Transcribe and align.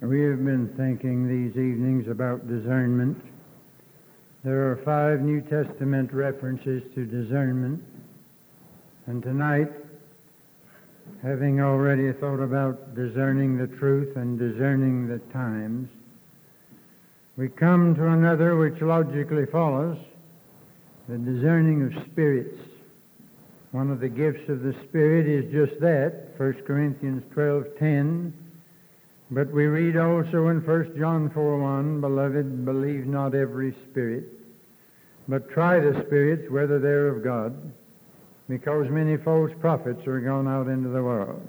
We 0.00 0.22
have 0.22 0.44
been 0.44 0.72
thinking 0.76 1.26
these 1.26 1.56
evenings 1.56 2.06
about 2.06 2.46
discernment. 2.46 3.20
There 4.44 4.70
are 4.70 4.76
five 4.84 5.20
New 5.20 5.40
Testament 5.40 6.12
references 6.12 6.84
to 6.94 7.04
discernment. 7.04 7.82
And 9.06 9.20
tonight, 9.24 9.72
having 11.20 11.60
already 11.60 12.12
thought 12.12 12.38
about 12.38 12.94
discerning 12.94 13.58
the 13.58 13.66
truth 13.66 14.16
and 14.16 14.38
discerning 14.38 15.08
the 15.08 15.18
times, 15.32 15.88
we 17.36 17.48
come 17.48 17.96
to 17.96 18.06
another 18.06 18.56
which 18.56 18.80
logically 18.80 19.46
follows 19.46 19.98
the 21.08 21.18
discerning 21.18 21.82
of 21.82 22.04
spirits. 22.12 22.60
One 23.72 23.90
of 23.90 23.98
the 23.98 24.08
gifts 24.08 24.48
of 24.48 24.62
the 24.62 24.74
Spirit 24.84 25.26
is 25.26 25.50
just 25.50 25.80
that, 25.80 26.38
1 26.38 26.52
Corinthians 26.64 27.24
12:10. 27.34 28.32
But 29.30 29.52
we 29.52 29.66
read 29.66 29.96
also 29.96 30.48
in 30.48 30.64
1 30.64 30.96
John 30.98 31.28
4 31.30 31.58
1, 31.58 32.00
Beloved, 32.00 32.64
believe 32.64 33.06
not 33.06 33.34
every 33.34 33.74
spirit, 33.90 34.24
but 35.28 35.50
try 35.50 35.78
the 35.80 36.02
spirits 36.06 36.50
whether 36.50 36.78
they're 36.78 37.08
of 37.08 37.22
God, 37.22 37.54
because 38.48 38.88
many 38.88 39.18
false 39.18 39.50
prophets 39.60 40.06
are 40.06 40.20
gone 40.20 40.48
out 40.48 40.68
into 40.68 40.88
the 40.88 41.02
world. 41.02 41.46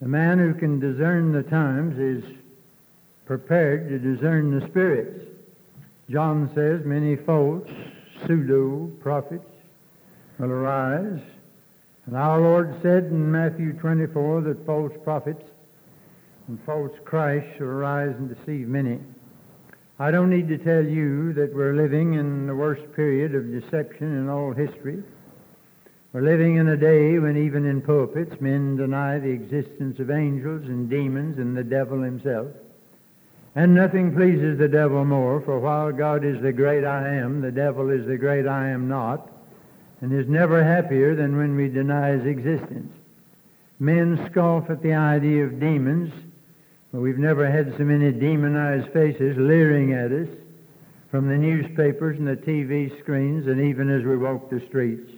The 0.00 0.08
man 0.08 0.38
who 0.38 0.52
can 0.52 0.80
discern 0.80 1.32
the 1.32 1.44
times 1.44 1.96
is 1.98 2.24
prepared 3.24 3.88
to 3.90 3.98
discern 3.98 4.58
the 4.58 4.66
spirits. 4.66 5.26
John 6.10 6.50
says 6.54 6.84
many 6.84 7.14
false 7.14 7.68
pseudo 8.26 8.86
prophets 9.00 9.44
will 10.38 10.50
arise. 10.50 11.20
And 12.06 12.16
our 12.16 12.40
Lord 12.40 12.80
said 12.82 13.04
in 13.04 13.30
Matthew 13.30 13.74
24 13.74 14.40
that 14.40 14.66
false 14.66 14.92
prophets 15.04 15.44
and 16.48 16.58
false 16.64 16.96
Christ 17.04 17.46
shall 17.56 17.66
arise 17.66 18.14
and 18.16 18.34
deceive 18.34 18.68
many. 18.68 18.98
I 19.98 20.10
don't 20.10 20.30
need 20.30 20.48
to 20.48 20.58
tell 20.58 20.84
you 20.84 21.34
that 21.34 21.54
we're 21.54 21.74
living 21.74 22.14
in 22.14 22.46
the 22.46 22.54
worst 22.54 22.90
period 22.94 23.34
of 23.34 23.50
deception 23.50 24.16
in 24.16 24.28
all 24.28 24.52
history. 24.52 25.02
We're 26.12 26.22
living 26.22 26.56
in 26.56 26.68
a 26.68 26.76
day 26.76 27.18
when 27.18 27.36
even 27.36 27.66
in 27.66 27.82
pulpits 27.82 28.40
men 28.40 28.76
deny 28.76 29.18
the 29.18 29.28
existence 29.28 29.98
of 29.98 30.10
angels 30.10 30.64
and 30.64 30.88
demons 30.88 31.38
and 31.38 31.54
the 31.54 31.64
devil 31.64 32.00
himself. 32.00 32.48
And 33.54 33.74
nothing 33.74 34.14
pleases 34.14 34.56
the 34.56 34.68
devil 34.68 35.04
more, 35.04 35.40
for 35.42 35.58
while 35.58 35.92
God 35.92 36.24
is 36.24 36.40
the 36.40 36.52
great 36.52 36.84
I 36.84 37.08
am, 37.16 37.42
the 37.42 37.50
devil 37.50 37.90
is 37.90 38.06
the 38.06 38.16
great 38.16 38.46
I 38.46 38.70
am 38.70 38.88
not, 38.88 39.30
and 40.00 40.12
is 40.12 40.28
never 40.28 40.64
happier 40.64 41.14
than 41.14 41.36
when 41.36 41.56
we 41.56 41.68
deny 41.68 42.12
his 42.12 42.24
existence. 42.24 42.92
Men 43.80 44.28
scoff 44.30 44.70
at 44.70 44.82
the 44.82 44.94
idea 44.94 45.44
of 45.44 45.60
demons 45.60 46.12
we've 46.92 47.18
never 47.18 47.50
had 47.50 47.76
so 47.76 47.84
many 47.84 48.12
demonized 48.12 48.92
faces 48.92 49.36
leering 49.36 49.92
at 49.92 50.10
us 50.10 50.28
from 51.10 51.28
the 51.28 51.36
newspapers 51.36 52.18
and 52.18 52.26
the 52.26 52.36
TV 52.36 52.98
screens 53.00 53.46
and 53.46 53.60
even 53.60 53.90
as 53.90 54.04
we 54.04 54.16
walk 54.16 54.50
the 54.50 54.60
streets. 54.68 55.10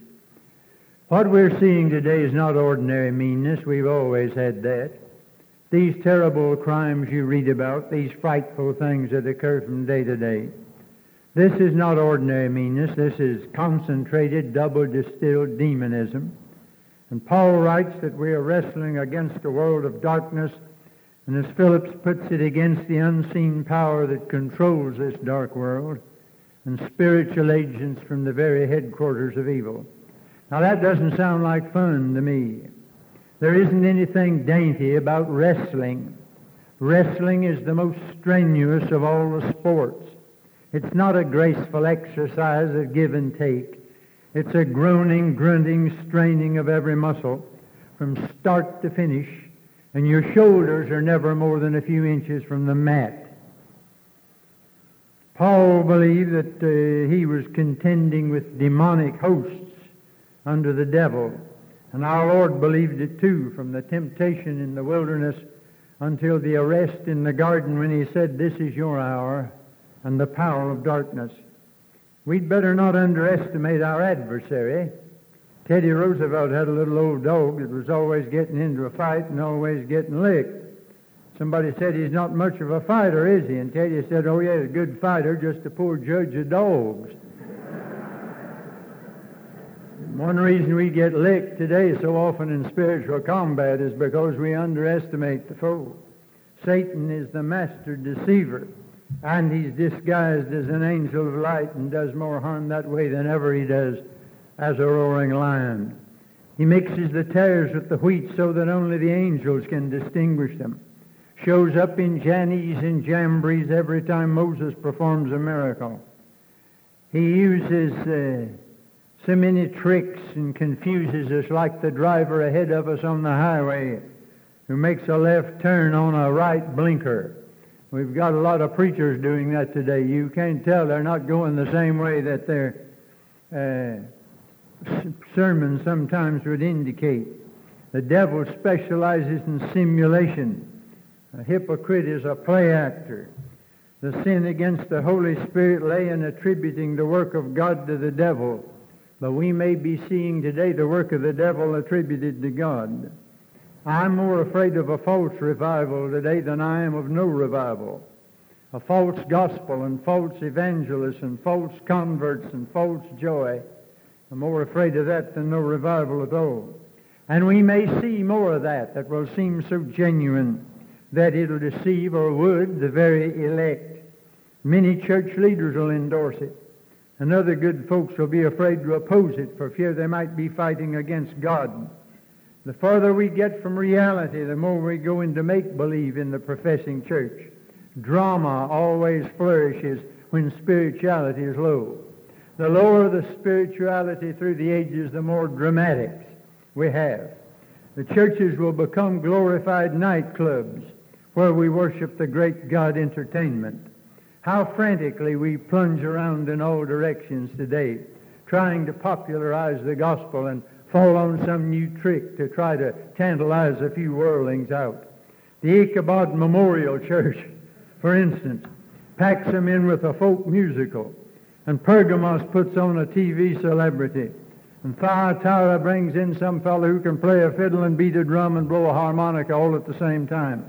What 1.07 1.29
we're 1.29 1.59
seeing 1.59 1.89
today 1.89 2.21
is 2.21 2.33
not 2.33 2.55
ordinary 2.55 3.11
meanness. 3.11 3.65
We've 3.65 3.87
always 3.87 4.33
had 4.33 4.63
that. 4.63 4.91
These 5.69 6.01
terrible 6.03 6.55
crimes 6.55 7.09
you 7.09 7.25
read 7.25 7.49
about, 7.49 7.91
these 7.91 8.11
frightful 8.21 8.73
things 8.73 9.11
that 9.11 9.27
occur 9.27 9.61
from 9.61 9.85
day 9.85 10.03
to 10.03 10.17
day, 10.17 10.49
this 11.33 11.53
is 11.61 11.73
not 11.73 11.97
ordinary 11.97 12.49
meanness. 12.49 12.93
This 12.97 13.17
is 13.19 13.41
concentrated, 13.53 14.53
double 14.53 14.85
distilled 14.85 15.57
demonism. 15.57 16.35
And 17.09 17.25
Paul 17.25 17.59
writes 17.59 17.93
that 18.01 18.15
we 18.15 18.33
are 18.33 18.41
wrestling 18.41 18.97
against 18.97 19.45
a 19.45 19.49
world 19.49 19.85
of 19.85 20.01
darkness 20.01 20.51
and 21.31 21.45
as 21.45 21.55
Phillips 21.55 21.91
puts 22.03 22.29
it, 22.29 22.41
against 22.41 22.89
the 22.89 22.97
unseen 22.97 23.63
power 23.63 24.05
that 24.05 24.27
controls 24.27 24.97
this 24.97 25.17
dark 25.23 25.55
world 25.55 25.97
and 26.65 26.77
spiritual 26.93 27.53
agents 27.53 28.01
from 28.05 28.25
the 28.25 28.33
very 28.33 28.67
headquarters 28.67 29.37
of 29.37 29.47
evil. 29.47 29.85
Now 30.51 30.59
that 30.59 30.81
doesn't 30.81 31.15
sound 31.15 31.43
like 31.43 31.71
fun 31.71 32.15
to 32.15 32.21
me. 32.21 32.67
There 33.39 33.55
isn't 33.55 33.85
anything 33.85 34.45
dainty 34.45 34.97
about 34.97 35.33
wrestling. 35.33 36.17
Wrestling 36.79 37.45
is 37.45 37.63
the 37.63 37.75
most 37.75 37.99
strenuous 38.19 38.91
of 38.91 39.05
all 39.05 39.39
the 39.39 39.53
sports. 39.53 40.05
It's 40.73 40.93
not 40.93 41.15
a 41.15 41.23
graceful 41.23 41.85
exercise 41.85 42.75
of 42.75 42.93
give 42.93 43.13
and 43.13 43.33
take. 43.37 43.79
It's 44.33 44.53
a 44.53 44.65
groaning, 44.65 45.35
grunting, 45.35 45.97
straining 46.09 46.57
of 46.57 46.67
every 46.67 46.97
muscle 46.97 47.45
from 47.97 48.29
start 48.41 48.81
to 48.81 48.89
finish 48.89 49.29
and 49.93 50.07
your 50.07 50.33
shoulders 50.33 50.89
are 50.89 51.01
never 51.01 51.35
more 51.35 51.59
than 51.59 51.75
a 51.75 51.81
few 51.81 52.05
inches 52.05 52.43
from 52.43 52.65
the 52.65 52.75
mat. 52.75 53.27
Paul 55.35 55.83
believed 55.83 56.31
that 56.31 56.57
uh, 56.61 57.11
he 57.11 57.25
was 57.25 57.45
contending 57.53 58.29
with 58.29 58.59
demonic 58.59 59.19
hosts 59.19 59.71
under 60.45 60.73
the 60.73 60.85
devil. 60.85 61.31
And 61.93 62.05
our 62.05 62.33
Lord 62.33 62.61
believed 62.61 63.01
it 63.01 63.19
too, 63.19 63.51
from 63.55 63.71
the 63.71 63.81
temptation 63.81 64.61
in 64.61 64.75
the 64.75 64.83
wilderness 64.83 65.35
until 65.99 66.39
the 66.39 66.55
arrest 66.55 67.07
in 67.07 67.23
the 67.23 67.33
garden 67.33 67.79
when 67.79 67.91
he 67.91 68.11
said, 68.13 68.37
This 68.37 68.53
is 68.53 68.75
your 68.75 68.99
hour 68.99 69.51
and 70.03 70.19
the 70.19 70.27
power 70.27 70.71
of 70.71 70.83
darkness. 70.83 71.31
We'd 72.25 72.47
better 72.47 72.73
not 72.75 72.95
underestimate 72.95 73.81
our 73.81 74.01
adversary. 74.01 74.91
Teddy 75.71 75.91
Roosevelt 75.91 76.51
had 76.51 76.67
a 76.67 76.71
little 76.71 76.99
old 76.99 77.23
dog 77.23 77.61
that 77.61 77.69
was 77.69 77.89
always 77.89 78.27
getting 78.27 78.59
into 78.59 78.83
a 78.83 78.89
fight 78.89 79.29
and 79.29 79.39
always 79.39 79.87
getting 79.87 80.21
licked. 80.21 80.83
Somebody 81.37 81.71
said 81.79 81.95
he's 81.95 82.11
not 82.11 82.35
much 82.35 82.59
of 82.59 82.71
a 82.71 82.81
fighter, 82.81 83.37
is 83.37 83.49
he? 83.49 83.55
And 83.55 83.71
Teddy 83.71 84.05
said, 84.09 84.27
oh, 84.27 84.41
yeah, 84.41 84.55
a 84.55 84.67
good 84.67 84.99
fighter, 84.99 85.33
just 85.37 85.65
a 85.65 85.69
poor 85.69 85.95
judge 85.95 86.35
of 86.35 86.49
dogs. 86.49 87.13
One 90.17 90.35
reason 90.35 90.75
we 90.75 90.89
get 90.89 91.13
licked 91.13 91.57
today 91.57 91.97
so 92.01 92.17
often 92.17 92.49
in 92.49 92.69
spiritual 92.69 93.21
combat 93.21 93.79
is 93.79 93.93
because 93.93 94.35
we 94.35 94.53
underestimate 94.53 95.47
the 95.47 95.55
foe. 95.55 95.95
Satan 96.65 97.09
is 97.09 97.31
the 97.31 97.43
master 97.43 97.95
deceiver, 97.95 98.67
and 99.23 99.49
he's 99.49 99.71
disguised 99.71 100.51
as 100.51 100.67
an 100.67 100.83
angel 100.83 101.29
of 101.29 101.35
light 101.35 101.73
and 101.75 101.89
does 101.89 102.13
more 102.13 102.41
harm 102.41 102.67
that 102.67 102.85
way 102.85 103.07
than 103.07 103.25
ever 103.25 103.53
he 103.53 103.65
does 103.65 103.99
as 104.57 104.77
a 104.79 104.85
roaring 104.85 105.31
lion. 105.31 105.97
He 106.57 106.65
mixes 106.65 107.11
the 107.11 107.23
tares 107.23 107.73
with 107.73 107.89
the 107.89 107.97
wheat 107.97 108.29
so 108.35 108.53
that 108.53 108.69
only 108.69 108.97
the 108.97 109.11
angels 109.11 109.65
can 109.67 109.89
distinguish 109.89 110.57
them. 110.57 110.79
Shows 111.43 111.75
up 111.75 111.97
in 111.97 112.21
Jannes 112.21 112.77
and 112.83 113.03
Jambres 113.03 113.71
every 113.71 114.03
time 114.03 114.31
Moses 114.31 114.75
performs 114.81 115.33
a 115.33 115.39
miracle. 115.39 115.99
He 117.11 117.19
uses 117.19 117.93
uh, 117.93 118.45
so 119.25 119.35
many 119.35 119.67
tricks 119.67 120.19
and 120.35 120.55
confuses 120.55 121.31
us 121.31 121.49
like 121.49 121.81
the 121.81 121.91
driver 121.91 122.47
ahead 122.47 122.71
of 122.71 122.87
us 122.87 123.03
on 123.03 123.23
the 123.23 123.29
highway 123.29 123.99
who 124.67 124.77
makes 124.77 125.07
a 125.09 125.17
left 125.17 125.61
turn 125.61 125.93
on 125.93 126.15
a 126.15 126.31
right 126.31 126.75
blinker. 126.75 127.35
We've 127.91 128.13
got 128.13 128.33
a 128.33 128.39
lot 128.39 128.61
of 128.61 128.73
preachers 128.73 129.21
doing 129.21 129.51
that 129.53 129.73
today. 129.73 130.03
You 130.03 130.29
can't 130.33 130.63
tell 130.63 130.87
they're 130.87 131.03
not 131.03 131.27
going 131.27 131.55
the 131.55 131.69
same 131.71 131.97
way 131.97 132.21
that 132.21 132.47
they're 132.47 132.87
uh, 133.51 134.05
sermon 135.35 135.81
sometimes 135.83 136.45
would 136.45 136.61
indicate. 136.61 137.27
The 137.91 138.01
devil 138.01 138.45
specializes 138.59 139.41
in 139.47 139.69
simulation. 139.73 140.67
A 141.37 141.43
hypocrite 141.43 142.07
is 142.07 142.25
a 142.25 142.35
play 142.35 142.71
actor. 142.71 143.29
The 144.01 144.11
sin 144.23 144.47
against 144.47 144.89
the 144.89 145.01
Holy 145.01 145.35
Spirit 145.47 145.83
lay 145.83 146.09
in 146.09 146.23
attributing 146.23 146.95
the 146.95 147.05
work 147.05 147.33
of 147.33 147.53
God 147.53 147.85
to 147.87 147.97
the 147.97 148.11
devil. 148.11 148.63
But 149.19 149.33
we 149.33 149.51
may 149.51 149.75
be 149.75 150.01
seeing 150.09 150.41
today 150.41 150.71
the 150.71 150.87
work 150.87 151.11
of 151.11 151.21
the 151.21 151.33
devil 151.33 151.75
attributed 151.75 152.41
to 152.41 152.49
God. 152.49 153.11
I'm 153.85 154.15
more 154.15 154.41
afraid 154.41 154.77
of 154.77 154.89
a 154.89 154.97
false 154.97 155.33
revival 155.39 156.09
today 156.09 156.39
than 156.39 156.61
I 156.61 156.83
am 156.83 156.95
of 156.95 157.09
no 157.09 157.25
revival. 157.25 158.07
A 158.73 158.79
false 158.79 159.19
gospel 159.27 159.83
and 159.83 160.03
false 160.03 160.41
evangelists 160.41 161.21
and 161.21 161.39
false 161.43 161.73
converts 161.85 162.51
and 162.53 162.71
false 162.71 163.03
joy 163.19 163.61
I'm 164.31 164.39
more 164.39 164.61
afraid 164.61 164.95
of 164.95 165.07
that 165.07 165.35
than 165.35 165.49
no 165.49 165.59
revival 165.59 166.23
at 166.23 166.31
all. 166.31 166.73
And 167.27 167.45
we 167.45 167.61
may 167.61 167.85
see 167.99 168.23
more 168.23 168.55
of 168.55 168.63
that 168.63 168.95
that 168.95 169.09
will 169.09 169.27
seem 169.35 169.63
so 169.67 169.83
genuine 169.83 170.65
that 171.11 171.35
it'll 171.35 171.59
deceive 171.59 172.13
or 172.13 172.33
would 172.33 172.79
the 172.79 172.87
very 172.87 173.45
elect. 173.45 173.99
Many 174.63 175.01
church 175.01 175.37
leaders 175.37 175.75
will 175.75 175.91
endorse 175.91 176.37
it. 176.37 176.55
And 177.19 177.33
other 177.33 177.55
good 177.55 177.87
folks 177.89 178.17
will 178.17 178.27
be 178.27 178.43
afraid 178.43 178.83
to 178.83 178.93
oppose 178.93 179.37
it 179.37 179.57
for 179.57 179.69
fear 179.69 179.93
they 179.93 180.07
might 180.07 180.37
be 180.37 180.47
fighting 180.47 180.95
against 180.95 181.39
God. 181.41 181.89
The 182.65 182.73
farther 182.73 183.13
we 183.13 183.27
get 183.27 183.61
from 183.61 183.77
reality, 183.77 184.43
the 184.43 184.55
more 184.55 184.79
we 184.79 184.97
go 184.97 185.21
into 185.21 185.43
make-believe 185.43 186.17
in 186.17 186.31
the 186.31 186.39
professing 186.39 187.03
church. 187.05 187.51
Drama 187.99 188.67
always 188.71 189.25
flourishes 189.35 189.99
when 190.29 190.53
spirituality 190.61 191.43
is 191.43 191.57
low. 191.57 191.99
The 192.57 192.69
lower 192.69 193.09
the 193.09 193.25
spirituality 193.39 194.33
through 194.33 194.55
the 194.55 194.69
ages, 194.69 195.11
the 195.11 195.21
more 195.21 195.47
dramatics 195.47 196.25
we 196.75 196.91
have. 196.91 197.31
The 197.95 198.03
churches 198.05 198.57
will 198.57 198.71
become 198.71 199.21
glorified 199.21 199.93
nightclubs 199.93 200.83
where 201.33 201.53
we 201.53 201.69
worship 201.69 202.17
the 202.17 202.27
great 202.27 202.69
God 202.69 202.97
entertainment. 202.97 203.87
How 204.41 204.65
frantically 204.75 205.35
we 205.35 205.57
plunge 205.57 206.03
around 206.03 206.49
in 206.49 206.61
all 206.61 206.85
directions 206.85 207.55
today, 207.57 207.99
trying 208.47 208.85
to 208.85 208.93
popularize 208.93 209.83
the 209.85 209.95
gospel 209.95 210.47
and 210.47 210.61
fall 210.91 211.15
on 211.15 211.43
some 211.45 211.69
new 211.69 211.87
trick 212.01 212.37
to 212.37 212.49
try 212.49 212.75
to 212.75 212.91
tantalize 213.15 213.81
a 213.81 213.89
few 213.89 214.13
worldlings 214.13 214.71
out. 214.71 215.07
The 215.61 215.81
Ichabod 215.81 216.33
Memorial 216.33 216.99
Church, 217.07 217.37
for 218.01 218.15
instance, 218.15 218.65
packs 219.17 219.49
them 219.51 219.67
in 219.67 219.85
with 219.85 220.03
a 220.03 220.13
folk 220.13 220.45
musical, 220.47 221.13
and 221.67 221.83
Pergamos 221.83 222.41
puts 222.51 222.77
on 222.77 222.99
a 222.99 223.05
TV 223.05 223.59
celebrity, 223.61 224.31
and 224.83 224.97
Thyatira 224.97 225.77
brings 225.79 226.15
in 226.15 226.37
some 226.39 226.61
fellow 226.61 226.87
who 226.87 226.99
can 226.99 227.17
play 227.17 227.43
a 227.43 227.51
fiddle 227.51 227.83
and 227.83 227.97
beat 227.97 228.15
a 228.15 228.23
drum 228.23 228.57
and 228.57 228.67
blow 228.67 228.85
a 228.85 228.93
harmonica 228.93 229.53
all 229.53 229.75
at 229.75 229.85
the 229.85 229.97
same 229.99 230.27
time. 230.27 230.65